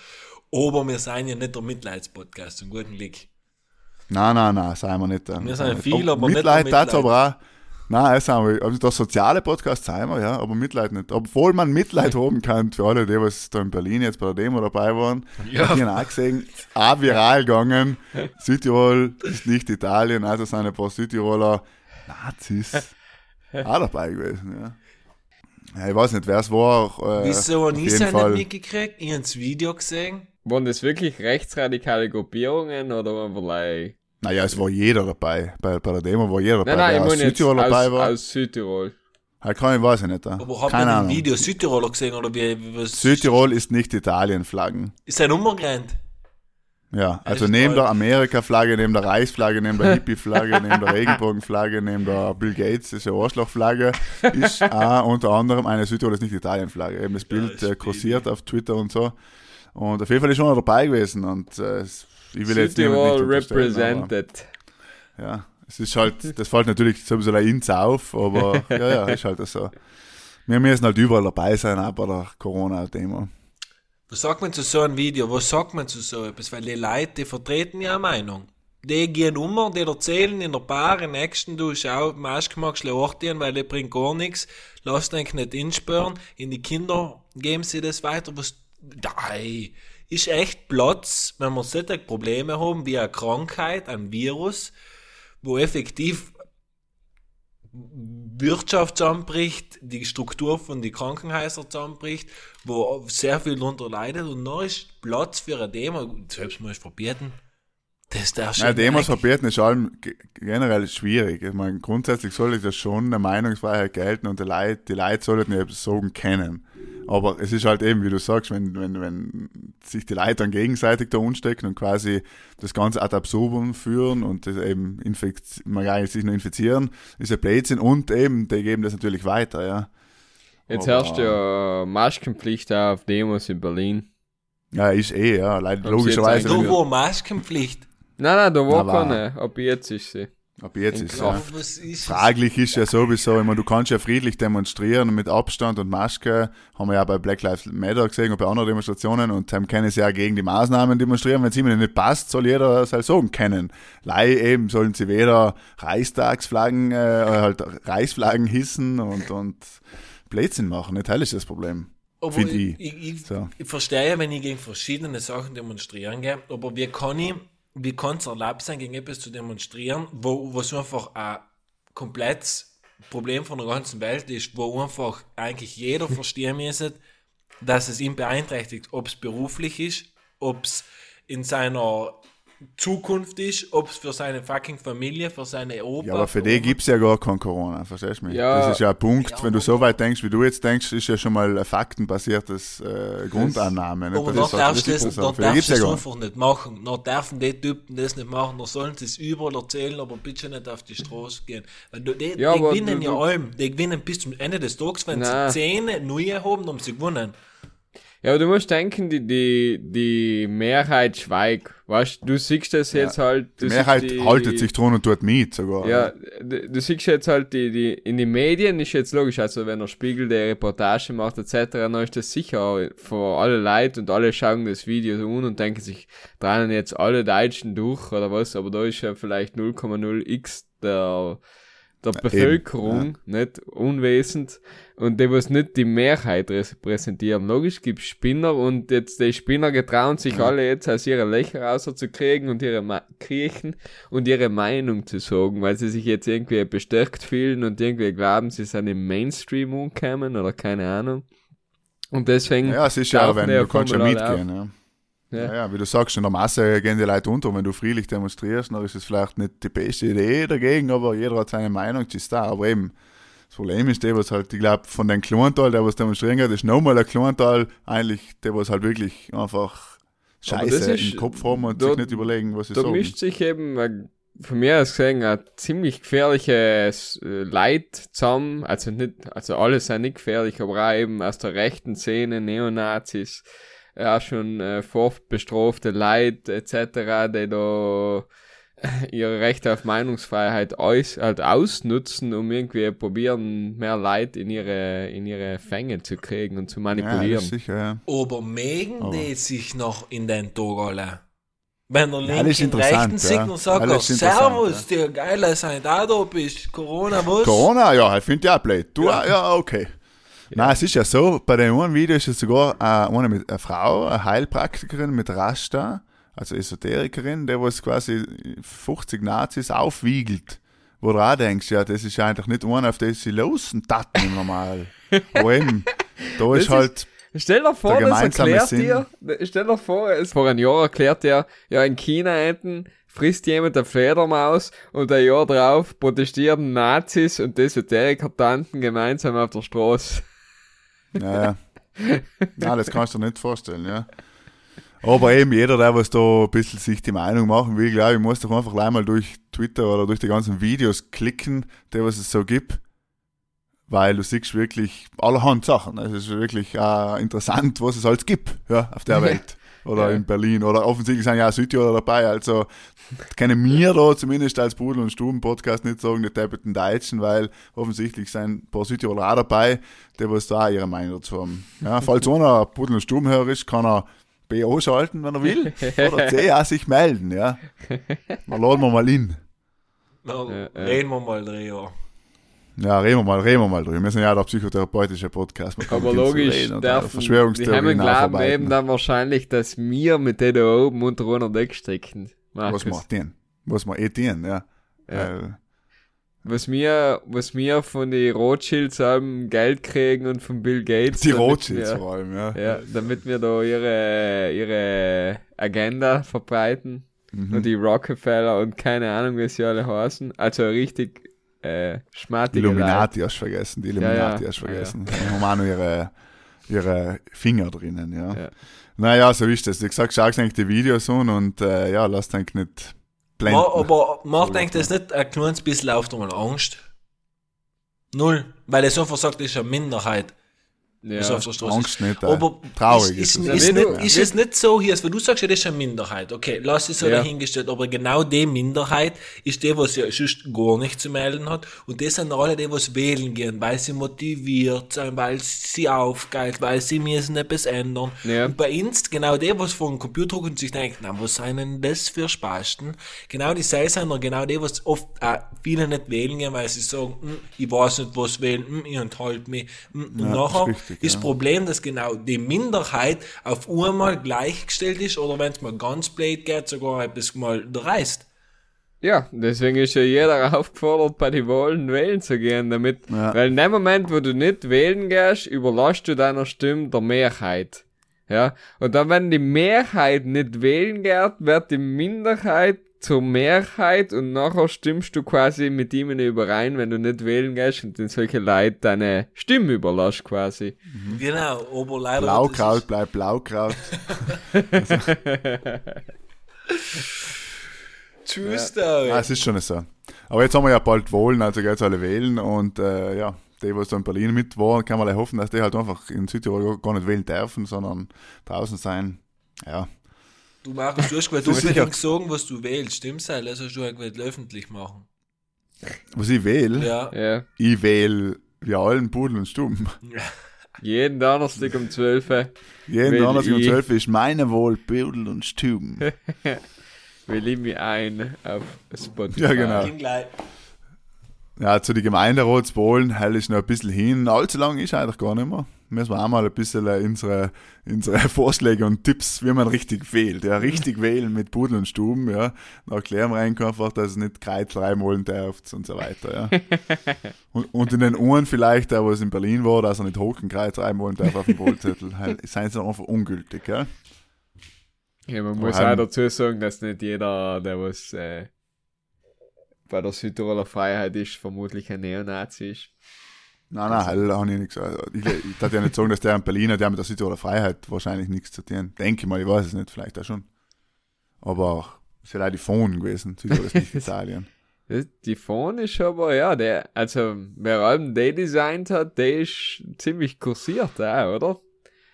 [0.53, 3.17] Aber wir sind ja nicht der Mitleidspodcast, zum guten Glück.
[4.09, 5.29] Nein, nein, nein, seien wir nicht.
[5.29, 6.95] Wir sind viel, aber nicht Mitleid, das Mitleid.
[6.95, 7.45] aber auch.
[7.89, 8.63] Nein, das sind wir.
[8.63, 11.13] Also der soziale Podcast sein wir, ja, aber Mitleid nicht.
[11.13, 14.35] Obwohl man Mitleid haben kann für alle, die was da in Berlin jetzt bei der
[14.35, 15.27] Demo dabei waren.
[15.51, 15.75] Ja.
[15.75, 17.97] Die haben auch gesehen, auch viral gegangen.
[18.39, 21.63] Südtirol ist nicht Italien, also sind ein paar Südtiroler
[22.07, 22.95] Nazis
[23.63, 25.81] auch dabei gewesen, ja.
[25.81, 27.23] ja ich weiß nicht, wer es war.
[27.23, 28.95] Äh, Wieso auf habe ich es nicht mitgekriegt?
[28.99, 30.27] Ich habe das Video gesehen.
[30.45, 33.99] Waren das wirklich rechtsradikale Gruppierungen oder waren vielleicht.
[34.25, 35.55] Naja, es war jeder dabei.
[35.61, 36.77] Bei, bei der Demo war jeder dabei.
[36.77, 38.09] Nein, nein, ich aus meine jetzt Südtirol dabei aus, war.
[38.11, 38.93] aus Südtirol.
[39.41, 40.27] Halt kann ich, weiß ich nicht.
[40.27, 41.09] Aber habt ihr ein.
[41.09, 42.57] Video Südtiroler gesehen oder wie?
[42.77, 44.93] Was Südtirol ist nicht Italien-Flaggen.
[45.05, 45.97] Ist ein umgerannt?
[46.93, 52.05] Ja, also neben der Amerika-Flagge, neben der Reichsflagge, neben der Hippie-Flagge, neben der Regenbogenflagge, neben
[52.05, 53.91] der Bill Gates, ja Arschlochflagge,
[54.33, 57.03] ist auch unter anderem eine Südtirol ist nicht Italien-Flagge.
[57.03, 59.13] Eben das Bild das äh, kursiert auf Twitter und so.
[59.73, 62.07] Und auf jeden Fall ist schon dabei gewesen und äh, es-
[62.37, 64.47] ich will jetzt niemand nicht represented.
[65.17, 69.05] aber, Ja, es ist halt, das fällt natürlich sowieso ein ins auf, aber ja, ja,
[69.07, 69.71] ist halt so.
[70.47, 73.29] Wir müssen halt überall dabei sein, auch bei der Corona-Demo.
[74.11, 75.31] Was sagt man zu so einem Video?
[75.31, 76.53] Was sagt man zu so etwas?
[76.53, 78.49] Weil die Leute, die vertreten ja eine Meinung.
[78.85, 82.95] Die gehen um, die erzählen in der Bar, im nächsten, du schau, Maske magst du
[82.95, 84.47] ortieren, weil die bringt gar nichts.
[84.83, 86.15] Lass dich nicht inspüren.
[86.37, 88.37] In die Kinder geben sie das weiter.
[88.37, 89.71] Was, nein.
[90.15, 94.73] Ist echt Platz, wenn wir solche Probleme haben, wie eine Krankheit, ein Virus,
[95.43, 96.33] wo effektiv
[97.73, 102.29] Wirtschaft zusammenbricht, die Struktur von den Krankenhäusern zusammenbricht,
[102.63, 104.23] wo sehr viel darunter leidet.
[104.23, 107.33] Und noch ist Platz für eine Demo, selbst mal verbieten.
[108.17, 111.43] Das darf Ja, Demos verbieten ist allem ge- generell schwierig.
[111.43, 115.53] Ich meine, grundsätzlich sollte das schon eine Meinungsfreiheit gelten und die Leute, die Leute sollten
[115.53, 116.65] ja sagen können.
[117.09, 119.51] Aber es ist halt eben, wie du sagst, wenn, wenn, wenn
[119.85, 122.23] sich die Leute dann gegenseitig da anstecken und quasi
[122.59, 126.91] das Ganze ad absurdum führen und das eben infekt, man gar nicht sich nur infizieren,
[127.19, 129.89] ist ja Blödsinn und eben, die geben das natürlich weiter, ja.
[130.69, 134.11] Jetzt Aber- herrscht ja Maskenpflicht auf Demos in Berlin.
[134.73, 136.49] Ja, ist eh, ja, sie logischerweise.
[136.49, 137.87] wenn- war Maskenpflicht.
[138.17, 139.37] Nein, nein, da war Na, war- keine.
[139.41, 140.29] Ab jetzt ist sie.
[140.63, 143.99] Ab jetzt ist Ja, was ist Fraglich ist ja sowieso, ich meine, du kannst ja
[143.99, 148.39] friedlich demonstrieren mit Abstand und Maske, haben wir ja bei Black Lives Matter gesehen und
[148.39, 151.43] bei anderen Demonstrationen und haben können sie ja gegen die Maßnahmen demonstrieren.
[151.43, 153.73] Wenn es ihnen nicht passt, soll jeder das halt sagen können.
[154.05, 159.57] Lei eben sollen sie weder Reichstagsflaggen, äh, halt Reichsflaggen hissen und, und
[160.31, 160.95] Blödsinn machen.
[160.95, 161.89] Nicht, das ist das Problem.
[162.21, 163.03] Aber ich, ich.
[163.03, 163.49] ich, So.
[163.59, 167.35] ich verstehe ja, wenn ich gegen verschiedene Sachen demonstrieren gehe, aber wie kann ich,
[167.75, 171.39] wie kann es erlaubt sein, gegen etwas zu demonstrieren, wo, was einfach ein
[171.93, 172.67] komplett
[173.11, 176.95] Problem von der ganzen Welt ist, wo einfach eigentlich jeder verstehen müsste,
[177.61, 180.07] dass es ihn beeinträchtigt, ob es beruflich ist,
[180.39, 180.85] ob es
[181.27, 182.21] in seiner
[182.77, 186.07] Zukunft ist, ob es für seine fucking Familie, für seine Opa.
[186.07, 188.35] Ja, aber für die gibt es ja gar kein Corona, verstehst du mich?
[188.35, 188.59] Ja.
[188.61, 190.93] das ist ja ein Punkt, Ja, wenn du so weit denkst, wie du jetzt denkst,
[190.93, 194.11] ist ja schon mal ein faktenbasiertes äh, Grundannahme.
[194.11, 194.19] nicht?
[194.19, 196.83] Aber Das noch halt darfst du das, darfst du ja das gar einfach nicht machen.
[196.83, 200.49] Noch dürfen die Typen das nicht machen, noch sollen sie es überall erzählen, aber bitte
[200.49, 201.65] nicht auf die Straße gehen.
[201.91, 203.51] Weil du, die, Ja, die gewinnen du- ja allem.
[203.57, 205.51] Die gewinnen bis zum Ende des Tages, wenn Nein.
[205.51, 207.35] sie Zähne neue haben, haben sie gewonnen.
[208.25, 211.71] Ja, aber du musst denken, die, die, die Mehrheit schweigt.
[211.87, 213.49] Weißt du, siehst das jetzt halt.
[213.61, 215.87] Die Mehrheit die, haltet sich dran und tut mit sogar.
[215.87, 216.11] Ja,
[216.41, 219.79] du, du siehst jetzt halt die, die, in den Medien ist jetzt logisch, also wenn
[219.79, 224.33] der Spiegel die Reportage macht etc., dann ist das sicher für alle Leute und alle
[224.33, 226.09] schauen das Video an und denken sich,
[226.41, 231.39] drinnen jetzt alle Deutschen durch oder was, aber da ist ja vielleicht 0,0x der,
[232.05, 234.61] der Bevölkerung, nicht unwesend,
[234.97, 237.49] und die was nicht die Mehrheit repräsentieren.
[237.49, 242.49] Logisch gibt's Spinner und jetzt die Spinner getrauen sich alle jetzt aus ihre Löcher rauszukriegen
[242.49, 243.77] und ihre Ma kriechen
[244.11, 248.51] und ihre Meinung zu sagen, weil sie sich jetzt irgendwie bestärkt fühlen und irgendwie glauben,
[248.51, 251.25] sie sind im Mainstream umgekommen oder keine Ahnung.
[252.11, 252.69] Und deswegen.
[252.69, 254.49] Ja, es ist ja, wenn du kannst ja mitgehen.
[254.49, 254.55] Ja.
[254.55, 254.69] Ja.
[255.35, 255.55] Ja.
[255.55, 257.55] ja, wie du sagst, in der Masse gehen die Leute unter.
[257.55, 261.37] Wenn du friedlich demonstrierst, dann ist es vielleicht nicht die beste Idee dagegen, aber jeder
[261.37, 262.43] hat seine Meinung, die ist da.
[262.45, 262.93] Aber eben,
[263.49, 266.51] das Problem ist der, was halt, ich glaube, von den Kleinteil, der was demonstrieren geht,
[266.51, 269.99] ist nochmal ein Kleinteil, eigentlich der, was halt wirklich einfach
[270.41, 272.93] Scheiße ist- im Kopf haben und da- sich nicht überlegen, was sie Da sagen.
[272.93, 278.65] mischt sich eben, von mir aus gesehen, ein ziemlich gefährliches äh, Leid zusammen.
[278.65, 283.45] Also nicht, also alle sind nicht gefährlich, aber auch eben aus der rechten Szene, Neonazis,
[283.97, 286.73] ja schon äh, vorbestrafte Leid etc.,
[287.33, 288.25] die da
[288.77, 295.09] äh, ihre Rechte auf Meinungsfreiheit aus, halt ausnutzen, um irgendwie probieren, mehr Leid in ihre,
[295.11, 297.43] in ihre Fänge zu kriegen und zu ja, manipulieren.
[297.43, 298.01] ist sicher, ja.
[298.07, 301.21] Aber mögen Aber- die sich noch in den alle?
[301.89, 303.45] Wenn der Ja, linken interessant, Rechten ja.
[303.45, 307.45] und sagt, Ja, oh, Servus, der geile sein da bist, Corona, was?
[307.45, 308.89] Corona, ja, ich finde ja blöd.
[308.95, 309.87] Du, ja, okay.
[310.51, 313.49] Nein, es ist ja so, bei dem einen Video ist es sogar äh, eine, mit,
[313.49, 316.03] eine Frau, eine Heilpraktikerin mit Rasta,
[316.37, 318.23] also Esoterikerin, der was quasi
[318.63, 320.61] 50 Nazis aufwiegelt.
[321.01, 324.25] Wo du auch denkst, ja, das ist eigentlich nicht einer, auf das sie losen taten
[324.25, 324.87] im Normal.
[325.35, 325.85] Aber eben,
[326.39, 328.81] da ist ist- halt, Stell dir vor, das erklärt Sinn.
[328.83, 329.07] dir,
[329.43, 333.77] stell dir vor, es vor einem Jahr erklärt er, ja, in China enten frisst jemand
[333.77, 340.23] eine Fledermaus und ein Jahr drauf protestieren Nazis und Esoteriker-Tanten gemeinsam auf der Straße.
[341.15, 341.57] Naja,
[342.57, 344.07] nein, das kannst du dir nicht vorstellen, ja.
[345.03, 348.21] Aber eben jeder, der was da ein bisschen sich die Meinung machen will, glaube ich,
[348.21, 352.17] muss doch einfach gleich mal durch Twitter oder durch die ganzen Videos klicken, die was
[352.17, 352.81] es so gibt.
[353.87, 355.99] Weil du siehst wirklich allerhand Sachen.
[355.99, 359.59] Es ist wirklich äh, interessant, was es alles gibt, ja, auf der Welt.
[359.85, 360.17] Oder Ja.
[360.17, 360.63] in Berlin.
[360.63, 362.27] Oder offensichtlich sind ja auch Südtiroler dabei.
[362.27, 362.67] Also
[363.37, 367.51] können wir da zumindest als Pudel und Stuben Podcast nicht sagen, die deppeten Deutschen, weil
[367.75, 369.81] offensichtlich sind ein paar Südtiroler auch dabei,
[370.19, 371.65] die was da auch ihre Meinung dazu haben.
[371.81, 374.05] Ja, falls einer Pudel und Stubenhörer ist, kann er
[374.49, 375.73] B schalten, wenn er will.
[376.13, 377.59] Oder C auch sich melden, ja.
[378.47, 379.37] Dann laden wir mal in.
[380.23, 380.69] Na, Ja, ja.
[380.75, 381.93] reden wir mal drüber.
[382.77, 384.03] Ja, reden wir mal, reden wir mal drüber.
[384.03, 385.79] Wir sind ja der psychotherapeutische Podcast.
[385.93, 387.31] Aber logisch, und darf, die
[387.71, 392.31] Heimen glauben eben dann wahrscheinlich, dass wir mit denen oben unter einer Decke stecken.
[392.53, 392.87] Was Markus.
[392.87, 393.35] macht den?
[393.65, 394.65] Was wir eh tun, ja.
[395.11, 395.29] Ja.
[395.29, 395.59] Weil,
[396.43, 401.21] Was wir, was wir von den Rothschilds haben Geld kriegen und von Bill Gates.
[401.21, 402.55] die Rothschilds wir- vor allem, ja.
[402.57, 407.05] Ja, damit wir da ihre, ihre Agenda verbreiten.
[407.33, 407.55] Mhm.
[407.55, 410.33] Und die Rockefeller und keine Ahnung, wie sie alle heißen.
[410.39, 411.23] Also richtig
[411.65, 414.49] äh, schmattige Illuminati hast du vergessen, die Illuminati ja.
[414.49, 414.75] hast du Ah, ja.
[414.75, 415.05] vergessen.
[415.07, 416.11] Die haben auch noch ihre,
[416.69, 418.35] ihre Finger drinnen, ja.
[418.35, 418.51] Ja.
[418.97, 419.83] Naja, so ist das.
[419.83, 422.95] Wie gesagt, schau eigentlich die Videos an und äh, ja, lass dich nicht
[423.39, 423.59] blenden.
[423.61, 426.79] Ma, aber macht eigentlich das nicht ein kleines bisschen auf einmal Angst?
[428.15, 428.45] Null.
[428.67, 430.33] Weil es einfach sagt, das ist eine Minderheit.
[431.07, 431.21] Ja.
[431.21, 432.23] was auf der Straße Angst nicht.
[432.23, 435.11] Äh, Aber traurig ist, ist ist, ist, nicht, wenn ist es nicht so hier, weil
[435.11, 436.33] du sagst ja, das ist eine Minderheit.
[436.33, 437.19] Okay, lass es so Ja.
[437.19, 439.15] dahingestellt, aber genau die Minderheit
[439.45, 441.67] ist die, was ja sonst gar nicht zu melden hat.
[441.87, 446.61] Und das sind alle die, was wählen gehen, weil sie motiviert sind, weil sie aufgeht,
[446.61, 448.11] weil sie müssen etwas ändern.
[448.25, 448.47] Ja.
[448.47, 451.35] Und bei uns, genau die, was vor dem Computer gucken und sich denken, na, was
[451.37, 452.97] sind denn das für Spasten?
[453.29, 456.69] Genau die sei sind noch genau die, was oft auch viele nicht wählen gehen, weil
[456.69, 459.67] sie sagen, hm, ich weiß nicht, was wählen, hm, ich enthalte mich.
[459.93, 461.19] Hm, und Ja, nachher ist richtig, ist ja.
[461.19, 466.09] das Problem, dass genau die Minderheit auf einmal gleichgestellt ist oder wenn es mal ganz
[466.09, 468.27] blöd geht, sogar etwas mal reißt.
[469.01, 473.35] Ja, deswegen ist ja jeder aufgefordert, bei den Wahlen wählen zu gehen, damit, Ja.
[473.35, 477.85] weil in dem Moment, wo du nicht wählen gehst, überlässt du deiner Stimme der Mehrheit.
[478.27, 484.33] Ja, und dann, wenn die Mehrheit nicht wählen geht, wird die Minderheit zur Mehrheit und
[484.33, 488.39] nachher stimmst du quasi mit ihm überein, wenn du nicht wählen gehst und den solche
[488.39, 490.79] Leute deine Stimme überlässt quasi.
[491.19, 492.23] Genau, aber leider.
[492.23, 493.77] Blaukraut bleibt Blaukraut.
[498.25, 499.09] True Story.
[499.09, 499.85] Ja, es ist schon so.
[500.31, 503.77] Aber jetzt haben wir ja bald Wahlen, also geht's alle wählen und äh, ja, die,
[503.77, 506.27] was da in Berlin mit waren, kann man ja hoffen, dass die halt einfach in
[506.27, 508.09] Südtirol gar nicht wählen dürfen, sondern
[508.47, 509.19] draußen sein.
[509.67, 509.89] Ja,
[510.65, 511.49] Du Markus, du hast sicher.
[511.51, 513.27] unbedingt sagen, was du wählst, stimmt's?
[513.27, 515.07] Das hast du gewollt öffentlich machen.
[516.17, 517.11] was ich wähle, Ja.
[517.15, 519.87] Ja, ich wähle wie allen Pudel und Stumm.
[520.81, 522.51] jeden Donnerstag um 12 Uhr
[522.87, 523.69] Jeden Donnerstag um ich.
[523.69, 525.99] 12 Uhr ist meine Wahl Pudel und Stumm.
[527.27, 528.63] will ich mich ein auf
[528.95, 529.41] Spotify.
[529.43, 529.87] Ja, genau.
[531.61, 534.29] Ja, zu den Gemeinderatswahlen hell ist noch ein bisschen hin.
[534.29, 535.67] Allzu lang ist eigentlich gar nicht mehr.
[535.91, 537.53] Müssen wir auch mal ein bisschen äh, unsere,
[537.85, 540.45] unsere Vorschläge und Tipps, wie man richtig wählt.
[540.45, 542.53] Ja, richtig wählen mit Pudel und Stuben, ja.
[542.87, 546.61] Da erklären wir einfach, dass es nicht Kreuz reinholen darf und so weiter, ja.
[547.53, 550.79] und, und in den Uhren vielleicht, der was in Berlin war, dass er nicht Hochenkreuz
[550.79, 553.87] reinholen darf auf dem Wahlzettel, halt, seien sie einfach ungültig, ja.
[555.27, 558.49] Ja, man muss auch dazu sagen, dass nicht jeder, der was äh,
[559.89, 562.94] bei der Südtiroler Freiheit ist, vermutlich ein Neonazi ist.
[563.75, 565.11] Nein, nein, hell habe ich nicht gesagt.
[565.13, 567.91] Ich, ich darf ja nicht sagen, dass der in Berliner, der mit der Südtiroler Freiheit
[567.91, 568.95] wahrscheinlich nichts zu tun.
[568.97, 570.45] Denke ich mal, ich weiß es nicht, vielleicht auch schon.
[571.41, 571.85] Aber
[572.23, 573.37] es ist ja auch die Phone gewesen.
[573.37, 574.47] Südtirol ist nicht Italien.
[575.25, 580.39] Die Phone ist aber, ja, der, also, wer allem den designt hat, der ist ziemlich
[580.39, 581.61] kursiert auch, oder?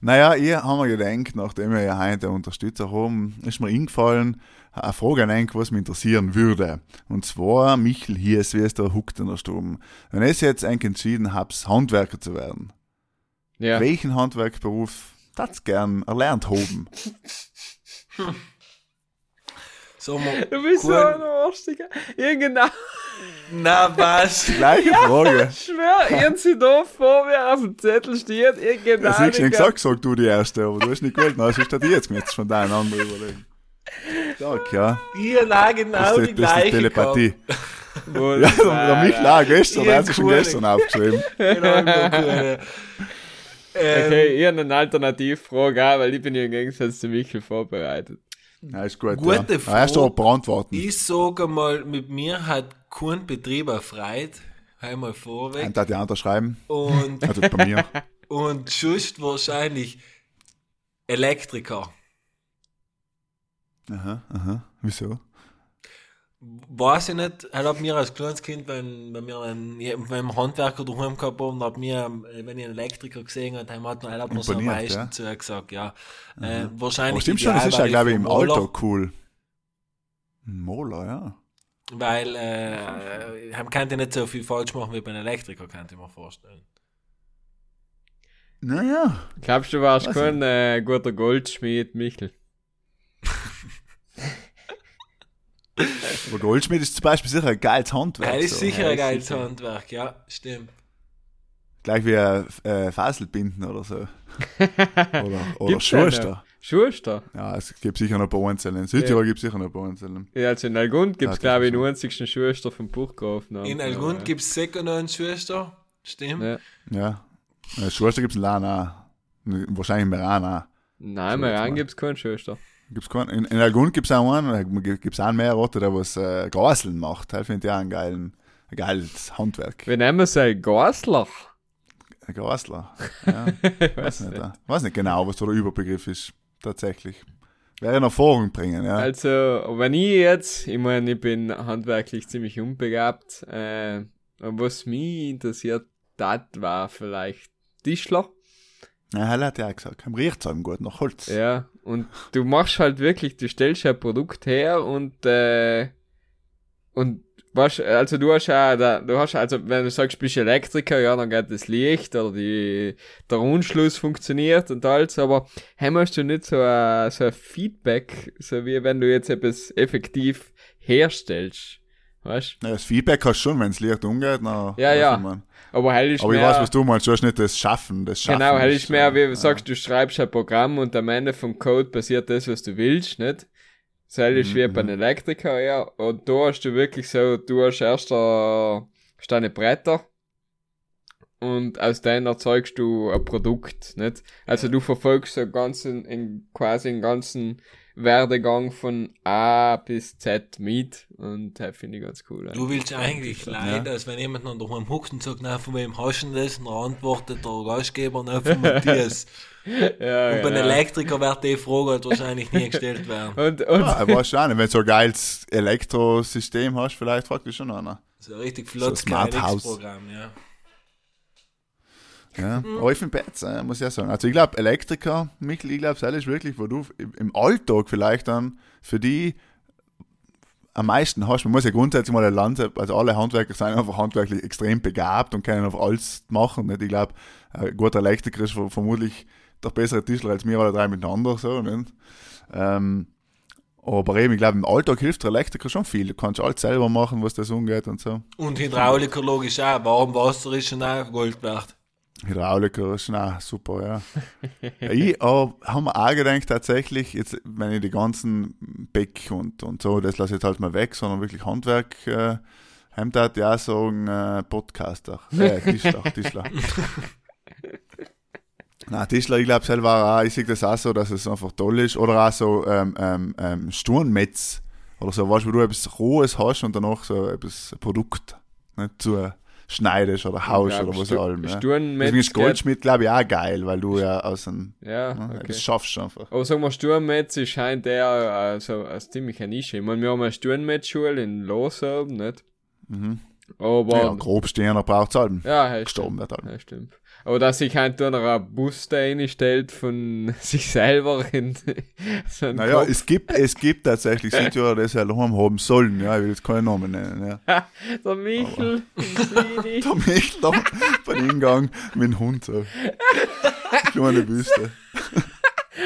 [0.00, 4.40] Naja, ich habe mir gedacht, nachdem wir ja heute einen Unterstützer haben, ist mir eingefallen,
[4.72, 6.80] eine Frage an einen, was mich interessieren würde.
[7.08, 9.78] Und zwar, Michel Hies, wie ist der Huckt in der Stube?
[10.10, 12.72] Wenn ich jetzt eigentlich entschieden habe, Handwerker zu werden,
[13.58, 13.80] Ja.
[13.80, 16.88] welchen Handwerkberuf das gern erlernt haben?
[20.06, 21.86] So, Du bist so ein Arschtiger.
[22.16, 22.66] Ja, genau.
[23.50, 24.46] Na was?
[24.56, 25.48] Gleiche Frage.
[25.50, 29.08] Ich schwör, ihr sie da vor mir auf dem Zettel steht, ihr genau.
[29.08, 31.34] Das ist schon gesagt, sag du die erste, aber du hast nicht gewählt.
[31.36, 33.46] Na, was ist die jetzt jetzt von deinen anderen überlegen?
[34.38, 34.96] Sag, ja.
[35.20, 36.70] Ihr na genau Das die ist, das ist die gleiche.
[36.70, 37.34] Telepathie.
[38.06, 41.20] Wohl, Ja, der Michel auch gestern, der hat sich schon gestern aufgeschrieben.
[41.36, 42.58] Genau, ähm,
[43.74, 48.20] Okay, ich habe eine Alternativfrage auch, weil ich bin ja im Gegensatz zu Michel vorbereitet.
[48.72, 49.18] Ja, ist gut.
[49.18, 49.58] Gute ja.
[49.66, 50.66] Ah, Erst aber.
[50.70, 54.32] Ich sage mal, mit mir hat kein Betrieb erfreut.
[54.80, 55.64] Einmal vorweg.
[55.64, 56.56] Ein die unterschreiben.
[56.66, 57.84] Und, Also bei mir.
[58.28, 59.98] und just wahrscheinlich
[61.06, 61.92] Elektriker.
[63.90, 64.64] Aha, aha.
[64.82, 65.18] Wieso?
[66.68, 70.84] Weiß ich nicht, halt hab mir als kleines Kind, wenn, wenn wir einen, wenn Handwerker
[70.84, 74.32] daheim gehabt haben, hab mir, wenn ich einen Elektriker gesehen habe, dann hat mir, hat
[74.32, 75.10] mir so am meisten ja?
[75.10, 75.94] zu gesagt, ja.
[76.40, 77.12] Äh, wahrscheinlich.
[77.12, 79.12] Aber stimmt schon, das ideal ist ja, glaube ich, im Alter cool.
[80.44, 81.36] Moller, ja.
[81.92, 85.86] Weil, äh, man kann ja nicht so viel falsch machen wie bei einem Elektriker, kann
[85.90, 86.62] ich mir vorstellen.
[88.60, 89.28] Naja.
[89.40, 92.32] Glaubst du, warst kein äh, guter Goldschmied, Michel?
[96.28, 98.28] Aber Goldschmied ist zum Beispiel sicher ein geiles Handwerk.
[98.32, 98.60] Ja, das ist so.
[98.60, 99.40] sicher ja, ein geiles sicher.
[99.40, 100.70] Handwerk, ja, stimmt.
[101.82, 103.94] Gleich wie ein äh, Faselbinden oder so.
[104.58, 105.80] Oder, oder einen?
[105.80, 106.44] Schuster.
[106.60, 107.22] Schuster?
[107.32, 108.80] Ja, es gibt sicher noch ein paar Einzelne.
[108.80, 110.26] In Südtirol gibt es sicher noch ein paar Einzelne.
[110.34, 113.64] Ja, also in Algund gibt es, Ja, glaube ich, den einzigsten Schuster vom Buchgrafen.
[113.64, 116.42] In Algund gibt es sicher noch eine Schwester, stimmt.
[116.42, 116.58] Ja.
[116.90, 117.24] Ja.
[117.88, 118.88] Schuster gibt es in Lahn auch.
[119.44, 120.62] Wahrscheinlich in Meran auch.
[120.98, 121.74] Nein, rein mal.
[121.74, 122.58] gibt es keinen Schuster.
[122.90, 123.30] Gibt's keinen.
[123.30, 126.48] In, in Algund gibt es auch einen, gibt es auch mehr Rotte, der was äh,
[126.50, 127.32] Graseln macht.
[127.32, 128.36] Das finde ich auch ein, geilen,
[128.70, 129.86] ein geiles Handwerk.
[129.86, 131.26] Wir nennen es ein Gasler.
[132.26, 132.94] Ein Grasler.
[133.24, 133.46] Ja,
[133.80, 134.42] ich weiß nicht, nicht.
[134.42, 134.52] ja.
[134.66, 136.32] weiß nicht genau, was da der Überbegriff ist.
[136.62, 137.24] Tatsächlich.
[137.80, 138.96] Wäre in Erfahrung bringen, ja.
[138.96, 144.04] Also, wenn ich jetzt, ich meine, ich bin handwerklich ziemlich unbegabt, äh,
[144.38, 147.50] was mich interessiert, das war vielleicht
[147.82, 148.30] Tischler.
[149.12, 151.26] Ja, Helle hat ja auch gesagt, riecht es einem gut nach Holz.
[151.26, 155.88] Ja, und du machst halt wirklich, du stellst ein Produkt her und, äh,
[156.94, 157.22] und
[157.52, 161.30] was, also du hast ja, du hast also, wenn du sagst, bist Elektriker, ja, dann
[161.30, 162.96] geht das Licht oder die,
[163.30, 165.48] der Unschluss funktioniert und alles, aber
[165.80, 169.72] heim hast du nicht so ein, so ein Feedback, so wie wenn du jetzt etwas
[169.76, 171.78] effektiv herstellst,
[172.26, 172.58] weißt?
[172.62, 174.40] Ja, das Feedback hast du schon, wenn das Licht umgeht.
[174.42, 175.16] Na, Ja, ja.
[175.16, 175.42] ich.
[175.72, 177.06] Aber hell ist Aber ich mehr, weiß, was du meinst.
[177.06, 178.38] Du hast nicht das Schaffen, das Schaffen.
[178.38, 181.32] Genau, hell ist mehr, wie äh, du sagst, du schreibst ein Programm und am Ende
[181.32, 183.46] vom Code passiert das, was du willst, nicht?
[184.06, 185.82] So hell ist Mhm, wie bei einem Elektriker, ja.
[185.82, 188.80] Und da hast du wirklich so, du hast erst äh,
[189.28, 190.06] deine Bretter
[191.40, 194.22] und aus denen erzeugst du ein Produkt, nicht?
[194.46, 197.60] Also du verfolgst so ganzen, in, quasi den ganzen
[197.96, 202.50] Werdegang von A bis Z mit und das finde ich ganz cool.
[202.52, 205.96] Du willst eigentlich leiden, als wenn jemand noch daheim huckt und sagt, na, von wem
[205.96, 206.58] hast du denn das?
[206.58, 209.24] Und dann antwortet der Gastgeber, na, von Matthias.
[209.64, 210.60] ja, Und bei einem genau.
[210.60, 213.32] Elektriker wird die Frage halt wahrscheinlich nie gestellt werden.
[213.36, 217.46] Und, und, Ja, ich weiß schon, wenn du so ein geiles Elektrosystem hast, vielleicht fragt
[217.46, 218.02] dich schon einer.
[218.18, 219.62] So ein richtig flottes So Smart House.
[219.62, 220.30] Programm, ja.
[222.36, 222.78] Ja, Mhm.
[222.78, 224.10] aber ich finde besser, muss ich ja sagen.
[224.10, 227.88] Also ich glaube, Elektriker, Michael, ich glaube, das ist wirklich, wo du im im Alltag
[227.88, 229.34] vielleicht dann für die
[230.74, 231.44] am meisten hast.
[231.44, 235.34] Man muss ja grundsätzlich mal ein Land, also alle Handwerker sind einfach handwerklich extrem begabt
[235.34, 236.66] und können einfach alles machen.
[236.66, 236.82] Nicht?
[236.82, 237.14] Ich glaube,
[237.52, 239.26] ein guter Elektriker ist ver- vermutlich
[239.64, 241.38] der bessere Tischler als wir alle drei miteinander.
[241.38, 241.92] So, nicht?
[242.52, 243.06] Ähm,
[243.82, 246.08] aber eben, ich glaube, im Alltag hilft der Elektriker schon viel.
[246.08, 248.20] Du kannst alles selber machen, was das umgeht und so.
[248.36, 249.82] Und Hydrauliker logisch auch.
[249.84, 251.75] Warm Wasser ist schon auch Gold wert.
[252.24, 254.90] Hydrauliker auch super, ja.
[254.90, 258.56] ich habe mir auch gedacht, tatsächlich, jetzt, wenn ich die ganzen
[258.92, 262.38] Beck und, und so, das lasse ich jetzt halt mal weg, sondern wirklich Handwerk, äh,
[262.96, 266.44] da ja sagen, äh, Podcaster, äh, Tischler, Tischler.
[268.88, 271.80] Na, Tischler, ich glaube selber auch, ich sehe das auch so, dass es einfach toll
[271.80, 271.96] ist.
[271.96, 274.62] Oder auch so ähm, ähm, ähm, Sturmmetz
[275.00, 278.36] oder so, weißt du, wo du etwas Rohes hast und danach so etwas Produkt
[278.76, 279.32] nicht, zu
[279.68, 281.48] schneidest oder haust oder was auch immer.
[281.48, 281.56] Ja.
[281.56, 285.30] Sturmmetz Deswegen ist Goldschmied, glaube ich, auch geil, weil du ja aus einem, Ja, ja,
[285.34, 285.46] okay.
[285.48, 286.30] das schaffst du einfach.
[286.30, 289.78] Aber sagen wir, Sturmmetz scheint der also als ziemlich eine Nische.
[289.78, 292.44] Ich meine, wir haben eine Sturmmetzschule in Los oben, nicht?
[292.88, 293.20] Mhm.
[293.58, 295.44] Aber, ja, grob stehen, braucht es halt.
[295.44, 296.30] ja hey, Gestorben stimmt.
[296.30, 296.52] wird halt.
[296.52, 296.92] Ja, stimmt.
[297.26, 301.54] Aber dass sich halt da noch ein Booster reinstellt von sich selber in
[302.30, 302.88] so einen Naja, Kopf.
[302.88, 306.28] es gibt, es gibt tatsächlich Südtiroler, die es ja daheim haben sollen, ja, ich will
[306.28, 307.66] jetzt keinen Namen nennen, ja.
[308.04, 308.82] Der Michel.
[308.96, 310.52] Der Michel da
[311.04, 312.64] beim Eingang mit dem Hund so.
[313.90, 314.70] Kleine Büste.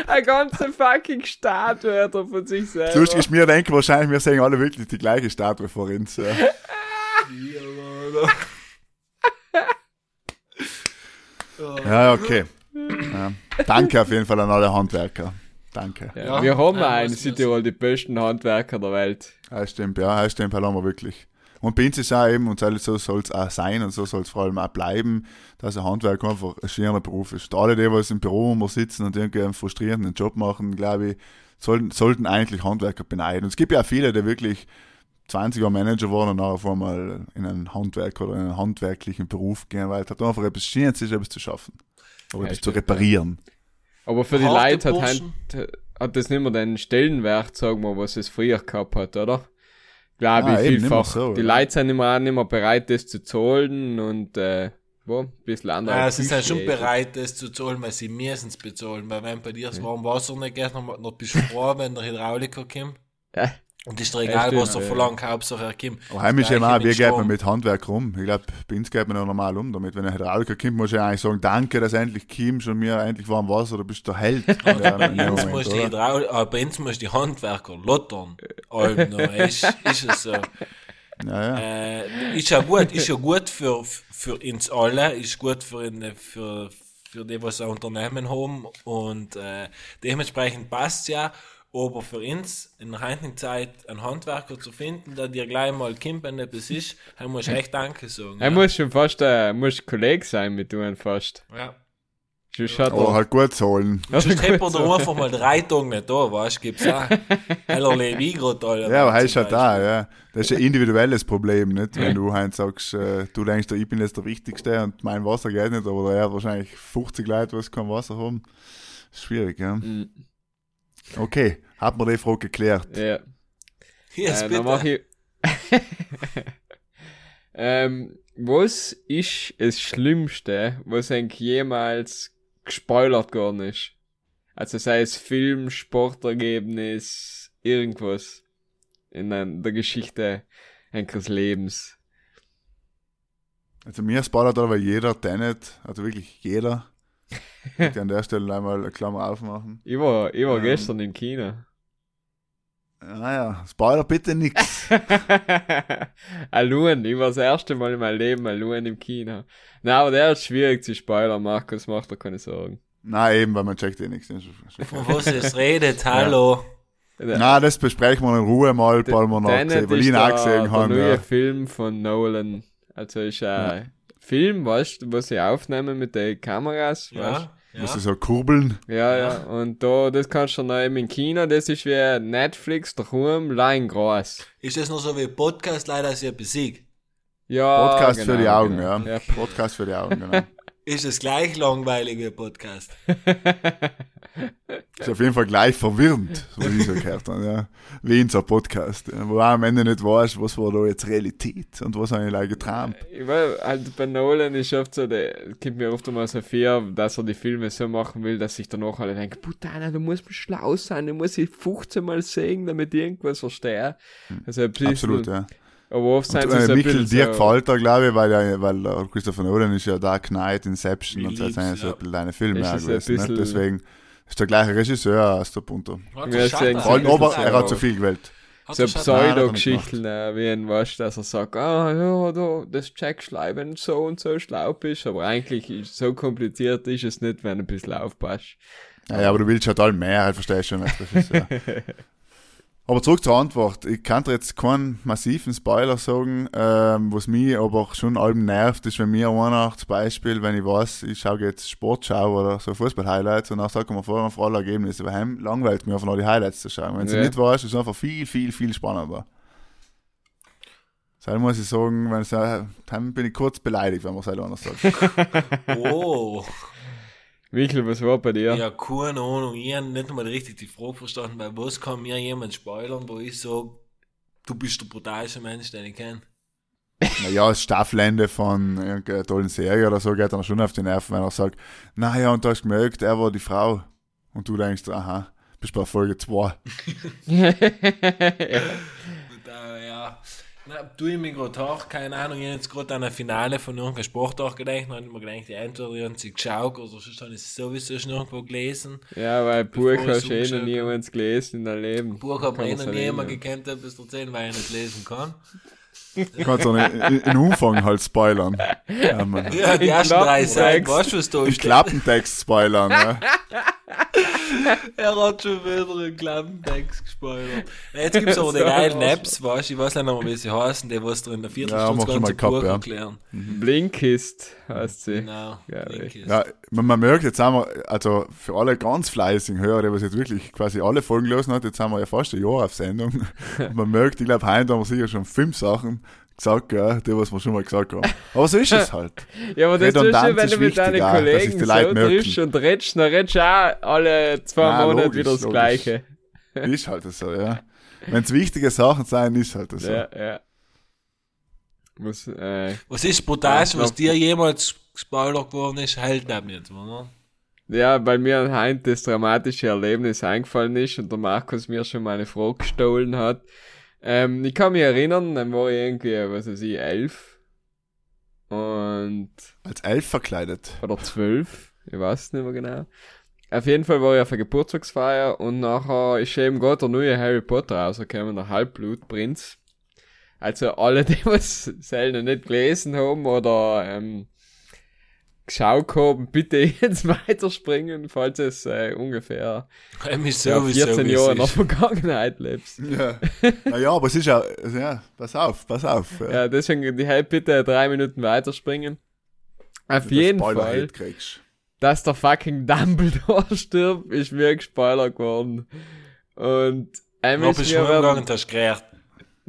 [0.09, 2.89] eine ganze fucking Statue hat er von sich selber.
[2.89, 6.17] Das Lustige ist, wir denken wahrscheinlich, wir sehen alle wirklich die gleiche Statue vor uns.
[6.19, 6.25] Ja.
[11.85, 12.45] Ja, okay.
[12.75, 13.33] Ja.
[13.67, 15.33] Danke auf jeden Fall an alle Handwerker.
[15.73, 16.11] Danke.
[16.15, 19.33] Ja, Ja, wir haben ja, ja in muss- Südtirol die besten Handwerker der Welt.
[19.51, 21.27] Ja, stimmt, ja, ja, stimmt, haben wir wirklich.
[21.61, 24.23] Und bei uns ist auch eben, und so soll es auch sein und so soll
[24.23, 25.27] es vor allem auch bleiben,
[25.59, 27.55] dass ein Handwerk einfach ein schöner Beruf ist.
[27.55, 31.17] Alle, die, was im Büro immer sitzen und irgendwie einen frustrierenden Job machen, glaube ich,
[31.59, 33.45] sollten, sollten eigentlich Handwerker beneiden.
[33.45, 34.67] Und es gibt ja auch viele, die wirklich
[35.31, 39.29] 20 Jahre Manager waren und nachher auf einmal in einen Handwerk oder in einen handwerklichen
[39.29, 41.75] Beruf gehen, weil es hat einfach etwas Schönes ist, etwas zu schaffen.
[42.35, 43.39] Oder Ja, etwas zu reparieren.
[44.07, 45.33] Aber für die Leute hat, Burschen.
[45.53, 45.69] hat,
[46.01, 49.45] hat das nicht mehr den Stellenwert, sagen wir, was es früher gehabt hat, oder?
[50.19, 51.05] Glaube Ah, ich, vielfach.
[51.07, 51.41] so, die.
[51.43, 54.71] Leute sind immer auch nicht mehr bereit, das zu zahlen und, äh,
[55.07, 55.97] wo, ein bisschen andere.
[55.97, 59.09] Ja, sie sind schon bereit, das zu zahlen, weil sie müssen es bezahlen.
[59.09, 62.05] Weil wenn bei dir das warme Wasser nicht geht, dann bist du froh, wenn der
[62.05, 62.97] Hydrauliker kommt.
[63.35, 63.51] Ja.
[63.87, 64.87] Und ist Ja, egal, stimmt, was er ja.
[64.89, 66.03] verlangt, Hauptsache er kommt.
[66.11, 68.15] Aber heimisch Das eben auch, wie mit geht man mit Handwerk rum?
[68.19, 69.95] Ich glaube, bei uns geht man ja normal um damit.
[69.95, 73.27] Wenn ein Hydrauliker kommt, muss ich eigentlich sagen, danke, dass endlich kommst und mir endlich
[73.27, 74.45] warm Wasser, du bist der Held.
[74.81, 75.87] Ja, Bei uns Moment, die oder?
[75.87, 78.37] Hydraul bei uns musst die Handwerker lottern.
[78.69, 80.33] Alben, ist, ist es so.
[80.33, 80.41] ja,
[81.27, 81.59] ja.
[81.59, 86.15] Äh, ist ja gut, ist ja gut für, für uns alle, ist gut für, in,
[86.15, 86.71] für,
[87.11, 89.69] für die, was ein Unternehmen haben und äh,
[90.03, 91.33] dementsprechend passt ja.
[91.73, 95.95] Aber für uns in der heutigen Zeit einen Handwerker zu finden, der dir gleich mal
[96.03, 98.41] wenn etwas ist, da muss ich echt Danke sagen.
[98.41, 101.45] Er muss schon fast, äh, muss Kollege sein mit dir fast.
[101.57, 101.75] ja.
[102.57, 104.03] Sonst hat Aber er, halt gut zahlen.
[104.13, 106.85] hat Sonst er hätte man da einfach mal drei Tage nicht da, weißt du, gibt's
[106.87, 107.05] auch.
[107.69, 108.91] Heller Levi gerade alle.
[108.91, 110.09] Ja, aber heißt halt da, ja.
[110.35, 111.97] Das ist ein individuelles Problem, nicht?
[111.97, 115.51] Wenn du halt sagst, äh, du denkst, ich bin jetzt der Wichtigste und mein Wasser
[115.51, 118.43] geht nicht, aber er hat wahrscheinlich 50 Leute, die kein Wasser haben.
[119.13, 119.77] Schwierig, ja.
[119.77, 120.11] Mhm.
[121.17, 122.97] Okay, hat man die Frage geklärt.
[122.97, 123.21] Ja.
[124.15, 124.55] Yes, äh, bitte.
[124.57, 125.01] dann mach ich.
[127.55, 132.35] ähm, was ist das Schlimmste, was eigentlich jemals
[132.65, 133.93] gespoilert worden ist?
[134.55, 138.43] Also sei es Film, Sportergebnis, irgendwas
[139.11, 140.43] in der Geschichte
[140.93, 141.99] eines Lebens.
[143.85, 146.91] Also mir spoilert aber jeder Tenet, also wirklich jeder.
[147.79, 149.81] Ich kann an der Stelle einmal eine Klammer aufmachen.
[149.85, 150.63] Ich war, ich war Ähm.
[150.63, 151.53] gestern im Kino.
[153.03, 154.89] Naja, Spoiler bitte nix.
[156.51, 159.45] Alun, ich war das erste Mal in meinem Leben Alun im Kino.
[159.83, 162.81] Na, aber der ist schwierig zu spoilern, Markus, macht dir keine Sorgen.
[163.03, 164.29] Nein, eben, weil man checkt eh nichts.
[164.29, 166.63] Das ist schon- Von was es redet, hallo.
[167.19, 170.25] Nein, das besprechen wir in Ruhe mal, weil wir noch gesehen, weil ich ihn der,
[170.25, 170.89] auch gesehen der habe.
[170.95, 171.19] neue Ja.
[171.19, 172.63] Film von Nolan.
[172.95, 173.91] Also ist ein
[174.31, 177.99] Film, weißt du, was sie aufnehmen mit den Kameras, weißt Ja, Musst ja.
[177.99, 178.79] du so kurbeln?
[178.87, 182.95] Ja, ja, und da, das kannst du dann eben im Kino, das ist wie Netflix,
[182.95, 184.47] daheim, line groß.
[184.61, 186.85] Ist das noch so wie Podcast leider sehr besiegt?
[187.49, 188.99] Ja, Podcast für die genau, Augen, genau.
[188.99, 189.19] ja.
[189.35, 190.47] Podcast für die Augen, genau.
[190.85, 192.91] Ist es gleich langweilig wie Podcast?
[194.99, 197.69] Ist auf jeden Fall gleich verwirrend, so wie ich so gehört habe, ja.
[198.03, 199.29] Wie in so einem Podcast, ja.
[199.29, 202.33] wo du am Ende nicht weißt, was war da jetzt Realität und was habe ich
[202.33, 202.97] like geträumt.
[203.11, 206.93] Ich weiß, halt bei Nolan ist oft so, der gibt mir oft mal so viel,
[206.95, 210.25] dass er die Filme so machen will, dass ich danach alle denke, Putana, du musst
[210.33, 213.97] schlau sein, du musst sie 15 Mal sehen, damit ich irgendwas verstehe.
[214.47, 215.47] Also ein bisschen, Absolut, ja.
[215.91, 218.09] Aber oft sind Und, sie äh, so ein Michael, bisschen dir so, gefällt er, glaube
[218.09, 221.45] ich, weil, er, weil er, Christopher Nolan ist ja Dark Knight, Inception Ich und so
[221.45, 221.93] lieb's, sind so ja.
[221.93, 223.15] ein bisschen deine Filme Ist auch gewesen.
[223.17, 223.29] Nicht?
[223.41, 223.83] Deswegen
[224.29, 226.01] ist der gleiche Regisseur als der Punto.
[226.15, 228.31] Ja, er ist aber er hat so- zu viel gewählt.
[228.71, 233.77] so Pseudo-Geschichten, äh, wie ein was, dass er sagt, ah, ja, du, das wenn du
[233.77, 237.65] so und so schlau bist, aber eigentlich ist so kompliziert ist es nicht, wenn du
[237.65, 238.57] ein bisschen aufpasst.
[239.09, 240.83] Ja, ja, aber du willst halt all mehr, halt, verstehst du schon.
[240.83, 241.49] als Regisseur.
[242.91, 243.85] aber zurück zur Antwort.
[243.85, 248.85] Ich kann dir jetzt keinen massiven Spoiler sagen, ähm, was mich aber schon allem nervt,
[248.85, 252.75] ist, wenn mir einer zum Beispiel, wenn ich weiß, ich schaue jetzt Sportschau oder so
[252.75, 256.17] Fußball-Highlights und dann sagt man vorher vor alle Ergebnisse, weil heim langweilt mir einfach noch
[256.17, 256.99] die Highlights zu schauen.
[256.99, 257.21] Wenn Ja.
[257.21, 259.25] nicht weißt, ist es einfach viel, viel, viel spannender.
[261.21, 264.41] Deshalb muss ich sagen, wenn es, dann bin ich kurz beleidigt, wenn man es halt
[264.41, 264.81] anders sagt.
[265.79, 266.45] Oh,
[267.53, 268.55] Michael, was war bei dir?
[268.55, 269.55] ja, keine Ahnung.
[269.57, 273.19] Ich habe nicht mal richtig die Frage verstanden, weil was kann mir jemand spoilern, wo
[273.19, 273.71] ich sage,
[274.47, 276.23] du bist der brutalste Mensch, den ich kenne.
[277.23, 281.17] Naja, das Staffelende von irgendeiner tollen Serie oder so geht dann schon auf die Nerven,
[281.17, 281.59] wenn er sagt,
[281.97, 283.83] naja, und du hast gemerkt, er war die Frau.
[284.33, 286.55] Und du denkst, aha, bist bei Folge 2.
[290.67, 293.59] Na, du ich mir gerade auch, keine Ahnung, ich habe jetzt gerade an ein Finale
[293.59, 296.89] von irgendeinem Sportart gedacht, dann habe ich mir gedacht, die entweder haben sie geschaut oder
[296.89, 299.01] sonst habe ich es sowieso schon irgendwo gelesen.
[299.17, 302.19] Ja, weil Buch ich hast du eh noch zugeschaut niemals gelesen in deinem Leben.
[302.19, 303.23] Buch hat eh man's noch nie ja.
[303.25, 305.35] gekannt, etwas erzählen, weil ich nicht lesen kann.
[306.15, 308.57] Du kannst auch in, in Umfang halt spoilern.
[308.89, 309.51] Ja, man.
[309.53, 310.45] Ja, die In ersten drei.
[310.45, 311.63] Seiten, weißt du, was da In steht?
[311.63, 313.21] Klappentext spoilern, ja.
[314.97, 317.65] Er hat schon wieder einen Klappentext gespoilert.
[317.95, 319.13] Jetzt gibt es aber die geilen was.
[319.13, 321.51] Apps, weißt du, ich weiß nicht mehr, wie sie heißen, die was dir in der
[321.51, 322.73] Ja, Viertelstunde schon ganze mal gehabt, Buch ja.
[322.73, 323.19] erklären.
[323.33, 325.15] Blinkist heißt sie.
[325.15, 325.59] Genau.
[325.69, 329.61] Ja, Link ist- Ja, man, man merkt, jetzt haben wir, also für alle ganz fleißigen
[329.61, 332.35] Hörer, die was jetzt wirklich quasi alle Folgen gelesen hat, jetzt haben wir ja fast
[332.35, 333.25] ein Jahr auf Sendung.
[333.59, 336.03] Und man merkt, ich glaube, heute haben wir sicher schon fünf Sachen
[336.41, 338.03] gesagt, ja, die, was wir schon mal gesagt haben.
[338.35, 339.13] Aber so ist es halt.
[339.57, 342.57] Ja, aber das tust du, wenn ist du mit deinen auch, Kollegen so triffst und
[342.57, 345.53] redest, dann redest du auch alle zwei Nein, Monate logisch, wieder das logisch.
[345.53, 346.05] Gleiche.
[346.55, 347.61] Ist halt so, ja.
[348.07, 349.89] Wenn es wichtige Sachen sein, ist halt so.
[349.89, 350.41] Ja, ja.
[351.99, 356.71] Muss, äh, Was ist das Ja, was dir jemals gespoilert worden ist, hält neben jetzt,
[356.71, 357.09] oder?
[357.69, 362.27] ja, weil mir anhand das dramatische Erlebnis eingefallen ist und der Markus mir schon meine
[362.27, 363.43] Frau gestohlen hat.
[364.03, 367.39] Ähm, ich kann mich erinnern, dann war ich irgendwie, was weiß ich, elf.
[368.49, 369.31] Und
[369.63, 370.73] Als elf verkleidet.
[370.83, 372.87] oder zwölf, ich weiß es nicht mehr genau.
[373.51, 377.19] Auf jeden Fall war ich auf einer Geburtstagsfeier und nachher ist eben gerade der neue
[377.19, 379.59] Harry Potter rausgekommen, der Halbblutprinz.
[380.39, 384.29] Also alle, die was selten nicht gelesen haben oder ähm,
[385.51, 389.69] geschaut haben, bitte jetzt weiterspringen, falls es äh, ungefähr
[390.25, 391.47] Ich ja, sowieso 14 wie es Jahre in der.
[391.47, 392.79] Vergangenheit lebst.
[392.79, 393.21] Ja.
[393.65, 394.43] naja, aber es ist ja,
[394.73, 396.21] ja, pass auf, pass auf.
[396.21, 396.31] Ja.
[396.31, 398.99] Ja, deswegen die halt bitte drei Minuten weiterspringen.
[399.89, 400.87] Auf jeden Fall.
[400.87, 401.41] Kriegst.
[401.81, 405.67] dass der fucking Dumbledore stirbt, ist mir gespoilert geworden.
[406.37, 406.89] Und
[407.23, 408.85] ähm, Wo ist bist du mir umgegangen werden, und hast gerät?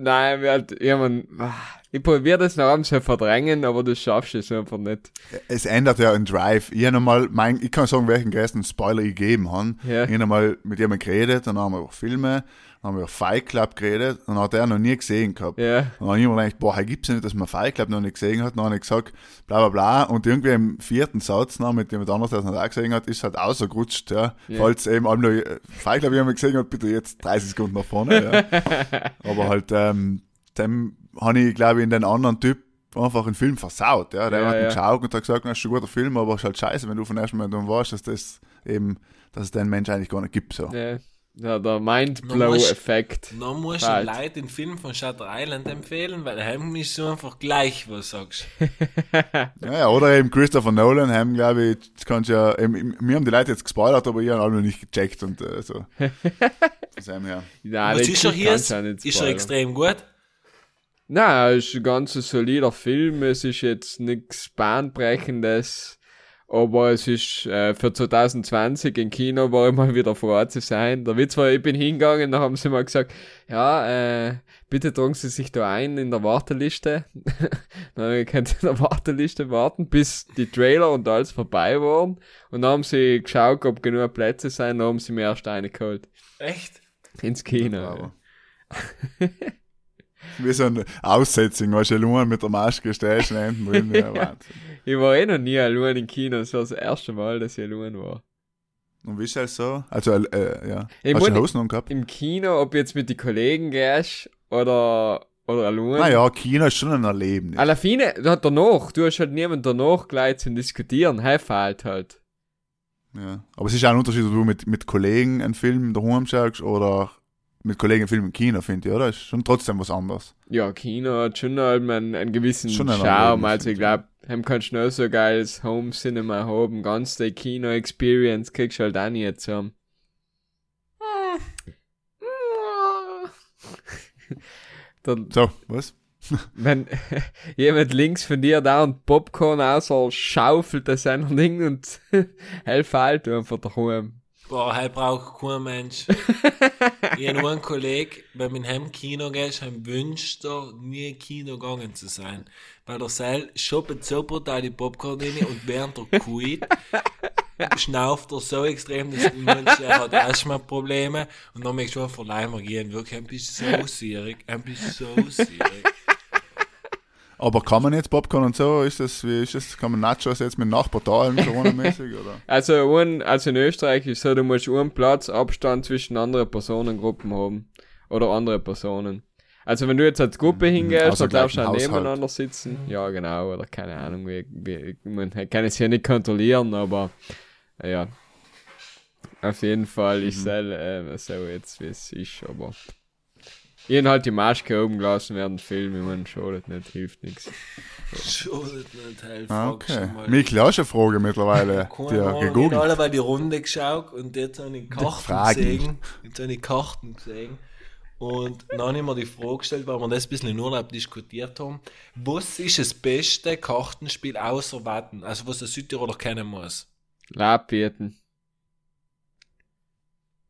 [0.01, 1.53] Nein, wir halt, ja, man, ah,
[1.91, 5.11] ich probiere das noch abends verdrängen, aber das schaffst du es einfach nicht.
[5.47, 6.71] Es ändert ja einen Drive.
[6.71, 9.75] Ich, hab noch mal mein, ich kann sagen, welchen größten Spoiler ich gegeben habe.
[9.83, 10.05] Ja.
[10.05, 12.43] Ich habe mal mit jemandem geredet, dann haben wir über Filme,
[12.82, 15.59] dann haben wir über Fight Club geredet, und hat er noch nie gesehen gehabt.
[15.59, 17.75] Ja, Und dann habe ich mir gedacht, boah, hey, gibt's ja nicht, dass man Fight
[17.75, 18.57] Club noch nicht gesehen hat.
[18.57, 19.13] Dann habe ich gesagt,
[19.45, 20.03] bla bla bla.
[20.03, 23.05] Und irgendwie im vierten Satz, noch, mit jemand anderes, der es nicht auch gesehen hat,
[23.07, 24.34] ist halt ausgerutscht, ja.
[24.47, 24.57] Ja.
[24.57, 28.23] Falls eben noch äh, Fight Club jemand gesehen hat, bitte jetzt 30 Sekunden nach vorne,
[28.51, 29.11] ja.
[29.29, 30.21] Aber halt, ähm,
[30.57, 32.63] dem habe ich, glaube ich, in den anderen Typ
[32.95, 34.29] einfach einen Film versaut, ja.
[34.32, 34.67] Der Ja, hat ihn ja.
[34.69, 36.97] geschaut und hat gesagt, das ist ein guter Film, aber es ist halt scheiße, wenn
[36.97, 38.97] du von ersten Moment an weißt, dass das eben,
[39.34, 40.67] dass es den Mensch eigentlich gar nicht gibt, so.
[40.73, 40.97] ja.
[41.36, 43.34] Ja der Mindblow-Effekt.
[43.39, 44.05] Dann musst du Halt.
[44.05, 48.17] Leute den Film von Shutter Island empfehlen, weil heim ist so einfach gleich, was du
[48.17, 48.47] sagst.
[49.61, 53.15] Ja, ja, oder eben Christopher Nolan haben, glaube ich, das kannst du ja, eben, mir
[53.15, 55.86] haben die Leute jetzt gespoilert, aber ich habe alle noch nicht gecheckt und äh, so.
[57.07, 57.43] Dem her.
[57.63, 58.53] Nein, was das ist er hier?
[58.53, 59.97] Ist du er extrem gut?
[61.07, 63.23] Nein, es ist ein ganz solider Film.
[63.23, 65.99] Es ist jetzt nichts Bahnbrechendes.
[66.53, 71.05] Aber es ist äh, für 2020 im Kino war ich mal wieder froh zu sein.
[71.05, 73.13] Der Witz war, ich bin hingegangen, dann haben sie mal gesagt,
[73.47, 73.87] ja,
[74.27, 74.35] äh,
[74.69, 77.05] bitte tragen Sie sich da ein in der Warteliste.
[77.95, 82.19] dann könnt ihr in der Warteliste warten, bis die Trailer und alles vorbei waren.
[82.49, 85.69] Und dann haben sie geschaut, ob genug Plätze sind, dann haben sie mir erst eine
[85.69, 86.09] geholt.
[86.37, 86.81] Echt?
[87.21, 87.77] Ins Kino.
[87.77, 88.13] Aber.
[90.37, 94.13] Wie so ein Aussetzung, weißt du, Luan mit der Maske stehst und hinten drin, ja,
[94.15, 94.55] Wahnsinn.
[94.86, 97.63] Ich war eh noch nie allein im Kino, das war das erste Mal, dass ich
[97.63, 98.23] allein war.
[99.03, 99.84] Und wie ist das so?
[99.89, 100.88] Also, äh, ja.
[101.03, 101.89] Ich Hast du noch gehabt?
[101.89, 105.99] Im Kino, ob jetzt mit den Kollegen gehst oder, oder allein.
[105.99, 107.57] Naja, Kino ist schon ein Erlebnis.
[107.57, 111.84] Alla fine, da hat danach, du hast halt niemand danach gleich zum Diskutieren, hey, fehlt
[111.84, 112.21] halt.
[113.15, 113.43] Ja.
[113.57, 116.61] Aber es ist auch ein Unterschied, ob du mit, mit Kollegen einen Film daheim schaust
[116.61, 117.11] oder
[117.63, 119.09] mit Kollegen einen Film im Kino, finde ich, oder?
[119.09, 120.36] Ist schon trotzdem was anderes.
[120.49, 123.77] Ja, Kino hat schon halt einen, einen gewissen Schon ein Charme, also ich.
[123.77, 128.84] glaube, hem kannst du noch so geiles Home Cinema haben, ganz die Kino-Experience kriegst du
[128.84, 129.75] halt auch nicht zusammen.
[135.03, 135.93] Dann, So, was?
[136.53, 136.88] wenn
[137.57, 141.99] jemand links von dir da und Popcorn außer schaufelt das ein Ding und
[142.63, 144.20] hell fällt einfach daheim.
[144.51, 146.07] Boah, halt braucht kein Mensch.
[147.17, 151.19] ich habe nur einen Kollegen, wenn man heim Kino geht, heim wünscht er, nie im
[151.19, 152.43] Kino gegangen zu sein.
[152.85, 156.67] Weil der Seil schoppt so brutal die Popcorn rein und während er kuit,
[157.77, 162.51] schnauft er so extrem, dass der Mensch, er hat Asthma-Probleme und dann merkst du nein,
[162.51, 165.85] wir gehen wirklich ein bisschen so sierig, ein bisschen so sierig.
[167.41, 170.39] Aber kann man jetzt Popcorn und so, ist das, wie ist das, kann man Nachos
[170.39, 172.39] jetzt mit Nachbar teilen, Corona-mäßig, oder?
[172.45, 177.33] Also, ein, also in Österreich ist so, du musst einen Platz Abstand zwischen anderen Personengruppen
[177.33, 177.69] haben.
[178.09, 179.23] Oder andere Personen.
[179.63, 182.77] Also wenn du jetzt als Gruppe hingehst, außer dann darfst du gleich auch nebeneinander sitzen.
[182.87, 187.09] Ja, genau, oder keine Ahnung, wie, wie, man kann es ja nicht kontrollieren, aber
[187.81, 188.07] äh, ja.
[189.41, 190.27] Auf jeden Fall, Mhm.
[190.27, 192.71] ich soll äh, so jetzt, wie es ist, aber
[193.91, 197.23] ich hab halt die Maske oben gelassen während dem Film, ich meine, schadet nicht, hilft
[197.23, 197.49] nichts.
[198.13, 199.51] Schadet nicht, helfen.
[199.51, 200.09] Ah, okay.
[200.27, 201.89] Mikl, hast du eine Frage mittlerweile?
[201.97, 202.81] Die Ahnung, ich habe gegoogelt.
[202.81, 205.97] alle bei die Runde geschaut und jetzt habe ich Karten gesehen.
[206.23, 207.57] Jetzt habe ich Karten gesehen.
[208.17, 210.89] Und dann habe ich mir die Frage gestellt, weil wir das ein bisschen in Urlaub
[210.89, 211.79] diskutiert haben.
[212.15, 215.23] Was ist das beste Kartenspiel außer Watten?
[215.23, 216.87] Also was der Südtiroler kennen muss.
[217.29, 218.15] Labbieten.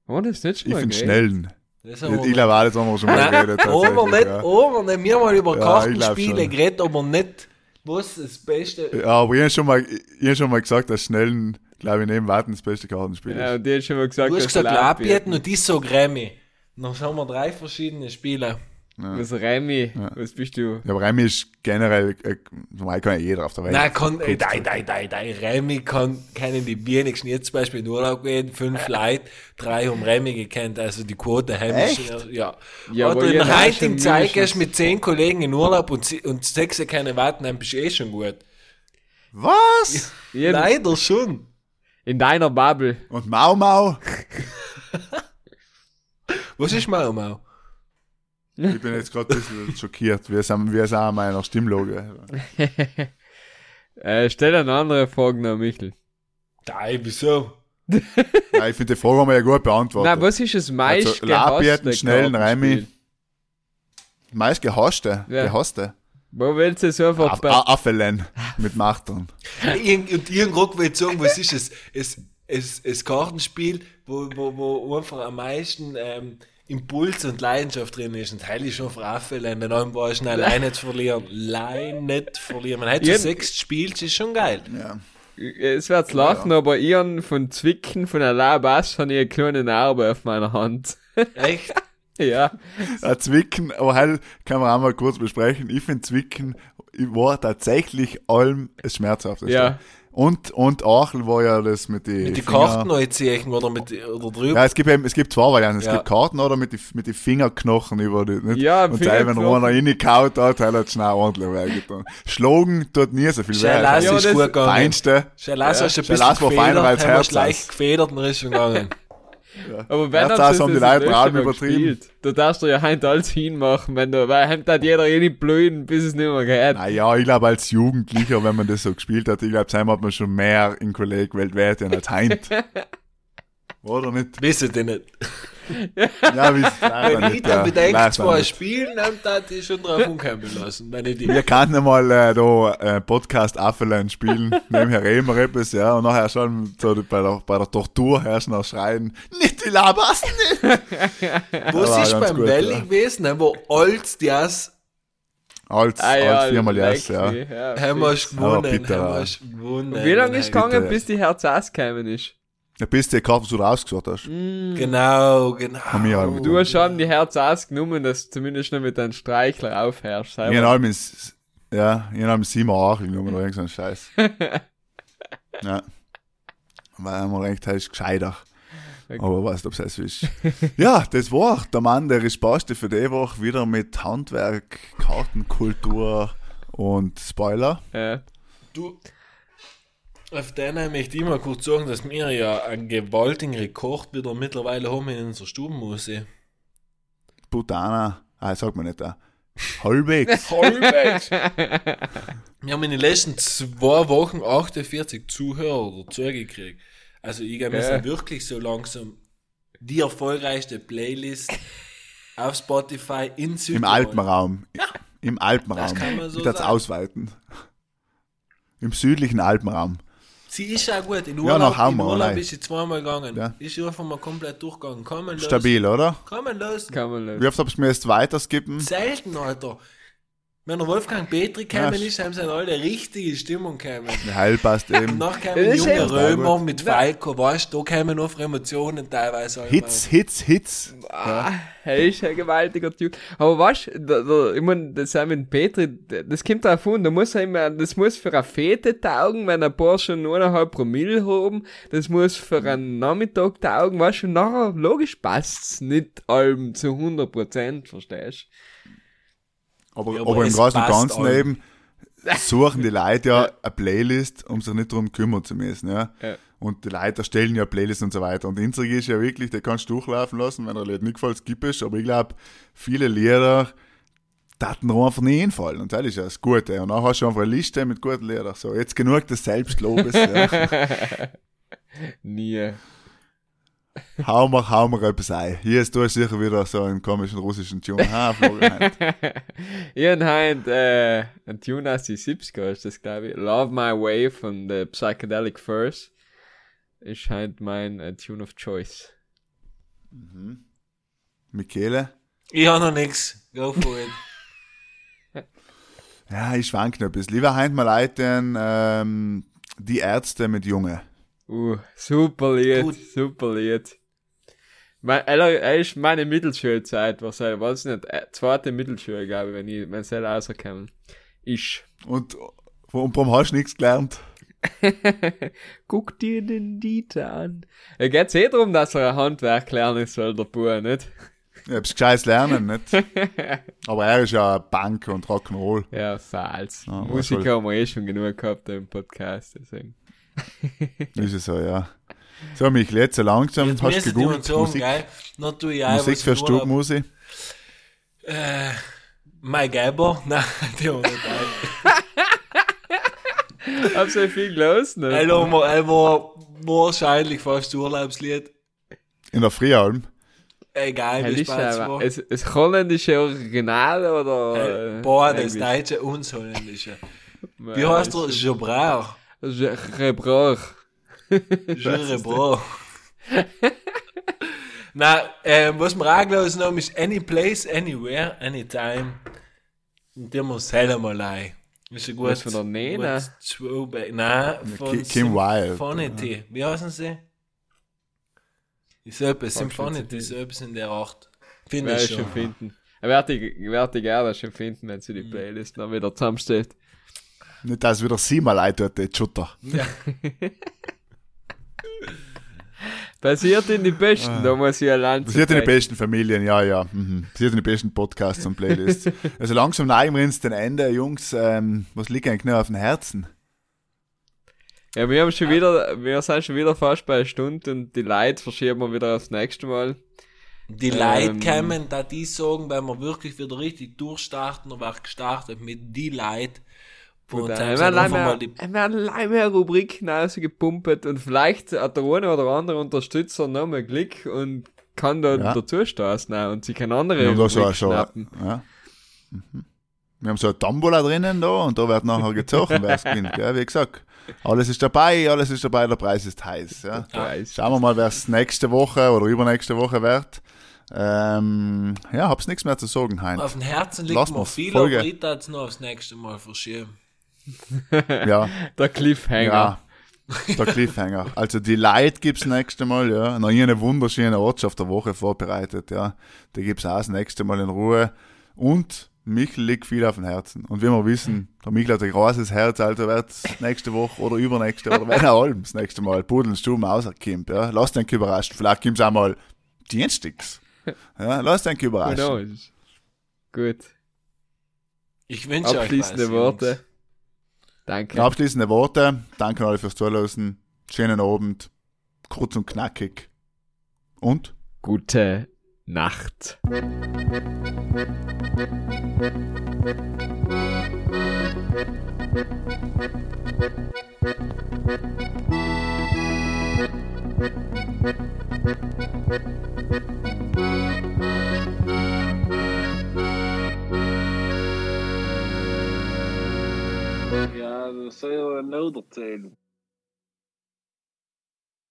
[0.05, 1.53] Oh, das ist nicht schon Ich finde schnellen.
[1.83, 3.65] Das Ich haben wir ich glaube, alles haben wir schon mal geredet.
[3.65, 4.37] aber nicht, ja.
[4.39, 5.03] aber nicht.
[5.03, 7.47] Wir haben mal über Ja, ich Kartenspiele geredet, aber nicht,
[7.83, 8.91] was das beste.
[8.95, 9.85] Ja, aber ich habe schon, mal-
[10.19, 13.51] ich hab schon mal gesagt, dass schnellen, glaube ich, neben Warten das beste Kartenspiel Ja,
[13.53, 13.55] ist.
[13.55, 16.31] und die hat schon mal gesagt, Du hast dass gesagt Labbieten und die so Grammy.
[16.77, 18.59] Dann haben wir drei verschiedene Spiele.
[19.03, 20.79] Was Remy, was bist du?
[20.83, 22.35] Ja, aber Remy ist generell, äh,
[22.69, 23.73] normal kann ja jeder auf der Welt.
[23.73, 27.27] Nein, kann, äh, nein, nein, nein, nein, Remy kann, kennen die wenigsten.
[27.27, 29.23] Jetzt zum Beispiel in Urlaub gehen, fünf Leute,
[29.57, 31.97] drei haben Remy gekannt, also die Quote heimisch.
[32.29, 32.55] Ja.
[32.93, 33.97] Ja, Oder aber in
[34.31, 37.73] gehst du mit zehn Kollegen in Urlaub und, sie- und sechs keine warten, dann bist
[37.73, 38.35] du eh schon gut.
[39.31, 40.11] Was?
[40.33, 41.47] Jeden, Leider schon.
[42.05, 42.97] in deiner Bubble.
[43.09, 43.97] Und Mau Mau?
[46.57, 47.41] Was ist Mau Mau?
[48.63, 50.29] Ich bin jetzt gerade ein bisschen schockiert.
[50.29, 52.15] Wir sind, wir sind an meiner Stimmlage.
[53.95, 55.93] Äh, stell eine andere Frage noch, Michel.
[56.67, 57.51] Nein, wieso?
[58.53, 60.11] Ja, ich finde, die Frage haben wir ja gut beantwortet.
[60.15, 62.33] Na, was ist das meist Also, schnellen?
[62.33, 62.87] Remy.
[64.31, 65.25] Meist gehasste.
[65.29, 65.43] Ja.
[65.43, 65.93] Gehasste.
[66.31, 67.49] Wo willst du es einfach Aff- bei...
[67.51, 68.25] Affelen
[68.57, 69.27] mit Machtern.
[69.63, 71.71] Und irgendwo will ich sagen, was ist es?
[71.93, 76.37] Es, es, es Kartenspiel, wo, wo, wo einfach am meisten ähm,
[76.67, 78.31] Impuls und Leidenschaft drin ist.
[78.33, 81.23] Und heil ist schon für Affelen, wenn einem war schnell allein nicht verlieren.
[81.29, 82.79] Allein nicht verlieren.
[82.79, 84.61] Man hat so Jeden- sechs Spiels, ist schon geil.
[84.77, 84.99] Ja.
[85.59, 89.63] Es wird's lachen, aber ich hab von Zwicken von der Labas habe ich eine kleine
[89.63, 90.97] Narbe auf meiner Hand.
[91.35, 91.73] Echt?
[92.19, 92.51] ja.
[93.01, 95.69] Äh, Zwicken, aber halt kann man auch mal kurz besprechen.
[95.69, 96.55] Ich finde Zwicken
[96.93, 99.53] war tatsächlich allem das Schmerzhafteste.
[99.53, 99.79] Ja.
[100.13, 103.91] Und, und Achel war ja das mit den Mit den Karten neu ziehen oder, mit,
[104.07, 104.59] oder drüber.
[104.59, 105.79] Ja, es gibt eben, es gibt zwei Varianten.
[105.79, 105.93] Es Ja.
[105.93, 108.57] gibt Karten oder mit den mit die Fingerknochen über die, nicht?
[108.61, 112.03] Ja, Und sei, wenn einer reingehaut hat, hat er schnell ordentlich wehgetan.
[112.25, 113.59] Schlagen tut nie so viel weh.
[113.59, 114.67] Schelas Ja, ist das- gut gegangen.
[114.67, 115.09] Feinste.
[115.37, 116.51] Ja, hast du ein bisschen war feiner
[116.81, 117.31] gefedert, als Herz.
[117.31, 118.51] leicht gefedert und ist schon
[119.89, 121.77] Aber wenn das haben die Leute Mal übertrieben.
[121.77, 122.09] gespielt.
[122.21, 125.39] Da darfst du ja heute alles hinmachen, wenn du, weil heim hat jeder eh nicht
[125.39, 126.77] blöden, bis es nicht mehr geht.
[126.77, 130.01] Naja, ich glaube, als Jugendlicher, wenn man das so gespielt hat, ich glaube, seitdem hat
[130.01, 132.49] man schon mehr in Kolleg weltweit als Heint.
[133.83, 134.41] Oder nicht?
[134.41, 135.05] Wissen die nicht.
[135.95, 138.49] Ja, wie Wenn ich dann bedenke, zwei nicht.
[138.49, 140.93] Spielen, dann hat ich schon drauf umkommen lassen.
[141.05, 145.71] Ich die Wir kannten einmal äh, da äh, Podcast Affelein spielen, nebenher reden wir etwas,
[145.71, 149.65] ja, und nachher schon so die- bei der, bei der Tortur herrschen noch schreien, nicht
[149.65, 150.63] die Labas, nicht!
[151.73, 152.79] Was ist beim gut, Valley ja.
[152.79, 154.71] gewesen, ne, wo alles das
[155.67, 157.31] Als, Ah ja, als viermal yes, ja.
[157.31, 157.75] ja.
[157.79, 159.25] haben wir gewonnen, haben wir
[159.57, 160.03] gewonnen.
[160.03, 160.63] Wie lange ist Nein.
[160.69, 162.33] gegangen, bis die Herz ausgekommen ist?
[162.81, 164.23] Ja, bis Karte, was du rausgesucht hast.
[164.23, 165.79] Genau, genau.
[166.01, 166.39] Wir auch.
[166.39, 170.31] Du hast schon die Herz ausgenommen, dass du zumindest noch mit deinem Streichler aufhörst.
[170.31, 171.35] Ich habe ins,
[171.71, 174.09] ja, ich habe sieben Achel genommen oder irgend so ein Scheiß.
[175.61, 175.83] ja.
[176.97, 178.35] Weil man denkt, er ist gescheiter.
[179.09, 180.27] Aber weißt du, ob es so ist.
[180.77, 186.31] ja, das war der Mann, der Resposte für die Woche wieder mit Handwerk, Kartenkultur
[186.71, 187.79] und Spoiler.
[187.93, 188.21] Ja.
[188.73, 188.99] Du,
[190.31, 194.91] auf deiner möchte ich mal kurz sagen, dass wir ja einen gewaltigen Rekord wieder mittlerweile
[194.91, 196.25] haben in unserer Stubenmusik.
[197.49, 198.23] Putana.
[198.39, 199.17] Ah, sagt man nicht da.
[199.83, 200.49] Halbwegs.
[200.51, 201.29] Halbwegs.
[202.61, 206.79] Wir haben in den letzten zwei Wochen 48 Zuhörer oder zugekriegt.
[207.21, 207.87] Also ich glaube, wir Ja.
[207.87, 209.17] sind wirklich so langsam
[209.79, 211.51] die erfolgreichste Playlist
[212.37, 213.89] auf Spotify in Im Südtirol.
[213.89, 214.65] Alpenraum.
[215.19, 215.81] Im Alpenraum.
[215.81, 216.57] Das kann man so ich sagen.
[216.59, 217.31] ausweiten.
[218.79, 219.97] Im südlichen Alpenraum.
[220.53, 221.25] Sie ist auch gut.
[221.29, 222.37] In Ja, Urlaub, nach in Hammer, Urlaub nein.
[222.39, 223.37] ist sie zweimal gegangen.
[223.37, 223.53] Ja.
[223.57, 225.05] Ist sie einfach mal komplett durchgegangen.
[225.05, 225.45] Kann man lösen.
[225.45, 226.13] Stabil, oder?
[226.27, 226.93] Kann man lösen.
[226.93, 227.41] Kann man nicht.
[227.41, 228.81] Wie oft habst du mir jetzt weiter skippen?
[228.81, 229.77] Selten, Alter.
[230.63, 234.09] Wenn der Wolfgang Petri gekommen ist, haben sie alle richtige Stimmung gekommen.
[234.27, 235.13] Der Heil passt eben.
[235.13, 239.09] Und nachher kamen ist junge Römer mit Falco, weißt du, da kamen noch für Emotionen
[239.09, 239.61] teilweise.
[239.61, 240.95] halt Hits, Hits, Hits.
[241.09, 241.51] Ah,
[241.83, 243.17] er ist ein gewaltiger Typ.
[243.39, 247.09] Aber weißt da, da, ich mein, das auch mit Petri, das kommt drauf an, da
[247.09, 251.25] muss er immer, das muss für eine Fete taugen, wenn ein paar schon eineinhalb Promille
[251.25, 256.75] haben, das muss für einen Nachmittag taugen, weißt du, und nachher, logisch passt's nicht allem
[256.75, 258.45] zu 100 Prozent, verstehst
[259.93, 261.39] Aber, Ja, aber, aber im Großen und Ganzen allem.
[261.39, 261.61] eben
[262.37, 265.89] suchen die Leute ja eine Playlist, um sich nicht darum kümmern zu müssen.
[265.89, 266.13] Ja?
[266.21, 266.35] Ja.
[266.59, 268.47] Und die Leute erstellen ja Playlists und so weiter.
[268.47, 271.43] Und unsere ist ja wirklich, die kannst du durchlaufen lassen, wenn er Lied nicht gefällt,
[271.43, 271.81] gibt es.
[271.81, 272.35] Aber ich glaube,
[272.75, 273.69] viele Lieder
[274.59, 275.81] taten dir einfach nie einfallen.
[275.81, 276.79] Und das ist ja das Gute.
[276.79, 278.53] Und dann hast du einfach eine Liste mit guten Liedern.
[278.53, 280.13] So, jetzt genug des Selbstlobes.
[280.13, 280.47] ja.
[282.23, 282.73] Nie.
[284.25, 285.57] Hau mal, hau mal etwas ein.
[285.61, 288.09] Hier ist du sicher wieder so einen komischen russischen Tune.
[288.09, 288.91] Ha, Florian.
[289.95, 290.71] ich habe heute
[291.45, 293.35] äh, ein Tune aus die 70er, ist das glaube ich.
[293.35, 296.11] Love My Way von The Psychedelic Furs.
[296.99, 299.11] Ist halt mein äh, Tune of Choice.
[301.51, 302.13] Michele?
[302.51, 303.49] Ich habe noch nix.
[303.53, 304.09] Go for it.
[306.29, 307.33] Ja, ich schwank noch ein bisschen.
[307.33, 309.43] Lieber heint mal leiten, ähm,
[309.77, 311.01] die Ärzte mit Junge.
[311.51, 312.95] Uh, super Lied, Gut.
[312.95, 313.99] super Lied.
[315.01, 319.55] Mein, er, er ist meine Mittelschulzeit, was er, weiß nicht, äh, zweite Mittelschule, glaube ich,
[319.57, 320.89] wenn ich, wenn sie rauskommen.
[321.43, 321.83] Ist.
[322.05, 322.35] Und,
[322.93, 324.21] und warum hast du nichts gelernt?
[325.87, 327.65] Guck dir den Dieter an.
[327.97, 331.11] Er geht's eh darum, dass er ein Handwerk lernen soll, der Bub, nicht?
[331.67, 332.93] Ich hab's gescheites lernen, nicht?
[333.87, 335.83] Aber er ist ja Bank und Rock'n'Roll.
[335.91, 336.85] Ja, falls.
[336.85, 339.95] Ja, was Musiker haben wir eh schon genug gehabt im Podcast, deswegen.
[341.15, 341.89] Ist es so, ja.
[342.55, 344.43] So, Michel, jetzt so langsam Jetzt hast du gegoogelt.
[344.45, 344.83] sagen, Musik?
[345.37, 346.59] Noch tu ich auch Musik was für von Urlaub.
[346.59, 347.03] Stubmusik.
[348.23, 348.69] Äh,
[349.41, 350.21] Mai Geiber?
[350.27, 350.43] Nein,
[350.79, 351.21] die haben wir nicht.
[353.95, 355.11] Hab so viel los, ne?
[355.11, 355.29] Er
[355.87, 356.31] war,
[356.63, 358.51] wahrscheinlich fast Urlaubslied.
[359.31, 360.03] In der Frühalm.
[360.73, 362.01] Egal, wie ist spät es war.
[362.01, 364.97] es, es holländische Original oder?
[364.97, 366.97] Äh, Boah, das deutsche und das holländische.
[367.57, 368.13] Wie heißt
[369.41, 369.77] er?
[369.97, 370.59] Gebrauch.
[371.29, 372.07] Gebrauch.
[372.07, 372.61] Gebrauch.
[374.93, 379.13] Na, äh, was wir angelassen haben, ist Any Place, Anywhere, Anytime.
[380.15, 381.53] Und die muss selber mal ein.
[381.89, 383.13] Ist Was von der Nena?
[383.15, 384.13] gutes Throwback.
[384.13, 385.67] Nein, von Ki- Kim Wilde.
[385.69, 386.43] Symphonity.
[386.49, 387.17] Wie heißen sie?
[389.03, 391.29] Ist etwas, Symphonity, ist etwas in der Art.
[391.67, 392.25] Finde Werde ich schon.
[392.27, 392.75] finden.
[393.01, 395.31] Werde ich, werd ich gerne schon finden, wenn sie die Mhm.
[395.31, 396.75] Playlist dann wieder zusammensteht.
[397.63, 399.49] Nicht, dass wieder siebenmal ein dort, die Schutter.
[399.61, 399.85] Ja.
[403.21, 406.63] Passiert in die Besten, da muss ich allein Das wird in den besten Familien, ja,
[406.63, 406.87] ja.
[406.91, 407.27] Mhm.
[407.31, 409.11] Das wird in den besten Podcasts und Playlists.
[409.39, 410.89] also langsam neigen wir ins den Ende.
[410.89, 413.27] Jungs, ähm, was liegt eigentlich noch auf dem Herzen?
[414.95, 418.01] Ja, wir haben schon wieder, wir sind schon wieder fast bei einer Stunde und die
[418.01, 419.95] Leute verschieben wir wieder aufs nächste Mal.
[420.67, 420.97] Die Ähm.
[420.97, 426.09] Leute kommen, da die sagen, wenn wir wirklich wieder richtig durchstarten, oder gestartet mit die
[426.09, 426.61] Leute.
[427.31, 428.37] Sie wir allein mal
[429.29, 434.65] mehr, Rubriken rausgepumpt und vielleicht hat der eine oder andere Unterstützer noch mal Glück und
[434.95, 435.53] kann da Ja.
[435.53, 438.27] dazu stoßen und sich eine andere Wir haben da so, Rubrik so, schnappen.
[438.43, 438.61] ja.
[439.31, 439.65] Mhm.
[440.19, 443.33] Wir haben so eine Tombola drinnen da und da wird nachher gezogen, wer es gewinnt.
[443.33, 443.55] Gell?
[443.55, 444.03] Wie gesagt,
[444.43, 446.83] alles ist dabei, alles ist dabei, der Preis ist heiß.
[446.83, 447.07] Ja.
[447.51, 450.43] Schauen wir mal, wer es nächste Woche oder übernächste Woche wird.
[450.93, 453.39] Ähm, ja, hab's nichts mehr zu sagen, Hein.
[453.39, 456.89] auf dem Herzen liegt mir viel, aber ich noch aufs nächste Mal verschieben.
[457.91, 459.43] Ja, Der Cliffhanger.
[459.53, 459.79] ja.
[460.57, 461.25] Der Cliffhanger.
[461.35, 463.37] Also die Light gibt's nächste Mal, ja.
[463.39, 466.15] Noch eine wunderschöne Ortschaft der Woche vorbereitet, ja.
[466.55, 468.13] Die gibt's auch das nächste Mal in Ruhe.
[468.55, 470.65] Und Michel liegt viel auf dem Herzen.
[470.65, 474.37] Und wie wir wissen, der Michel hat ein großes Herz, also wird's nächste Woche oder
[474.37, 477.69] übernächste oder wenn er allem das nächste Mal Pudeln Stumm rauskommt, ja.
[477.69, 478.55] Lass dich überraschen.
[478.55, 479.35] Vielleicht gibt's auch mal
[479.91, 480.61] Dienstags.
[481.19, 482.15] Ja, lass dich überraschen.
[482.15, 482.71] knows?
[483.51, 483.85] Gut.
[485.27, 486.65] Ich wünsche euch Abschließende was, Worte.
[486.67, 486.79] Jungs.
[487.91, 488.23] Danke.
[488.23, 489.21] Abschließende Worte.
[489.37, 490.61] Danke an alle fürs Zuhören.
[490.89, 491.69] Schönen Abend.
[492.29, 493.29] Kurz und knackig.
[494.21, 494.55] Und?
[494.81, 495.49] Gute
[495.85, 496.57] Nacht.
[496.71, 497.11] Ja, dat
[517.93, 519.55] du säger nodertid.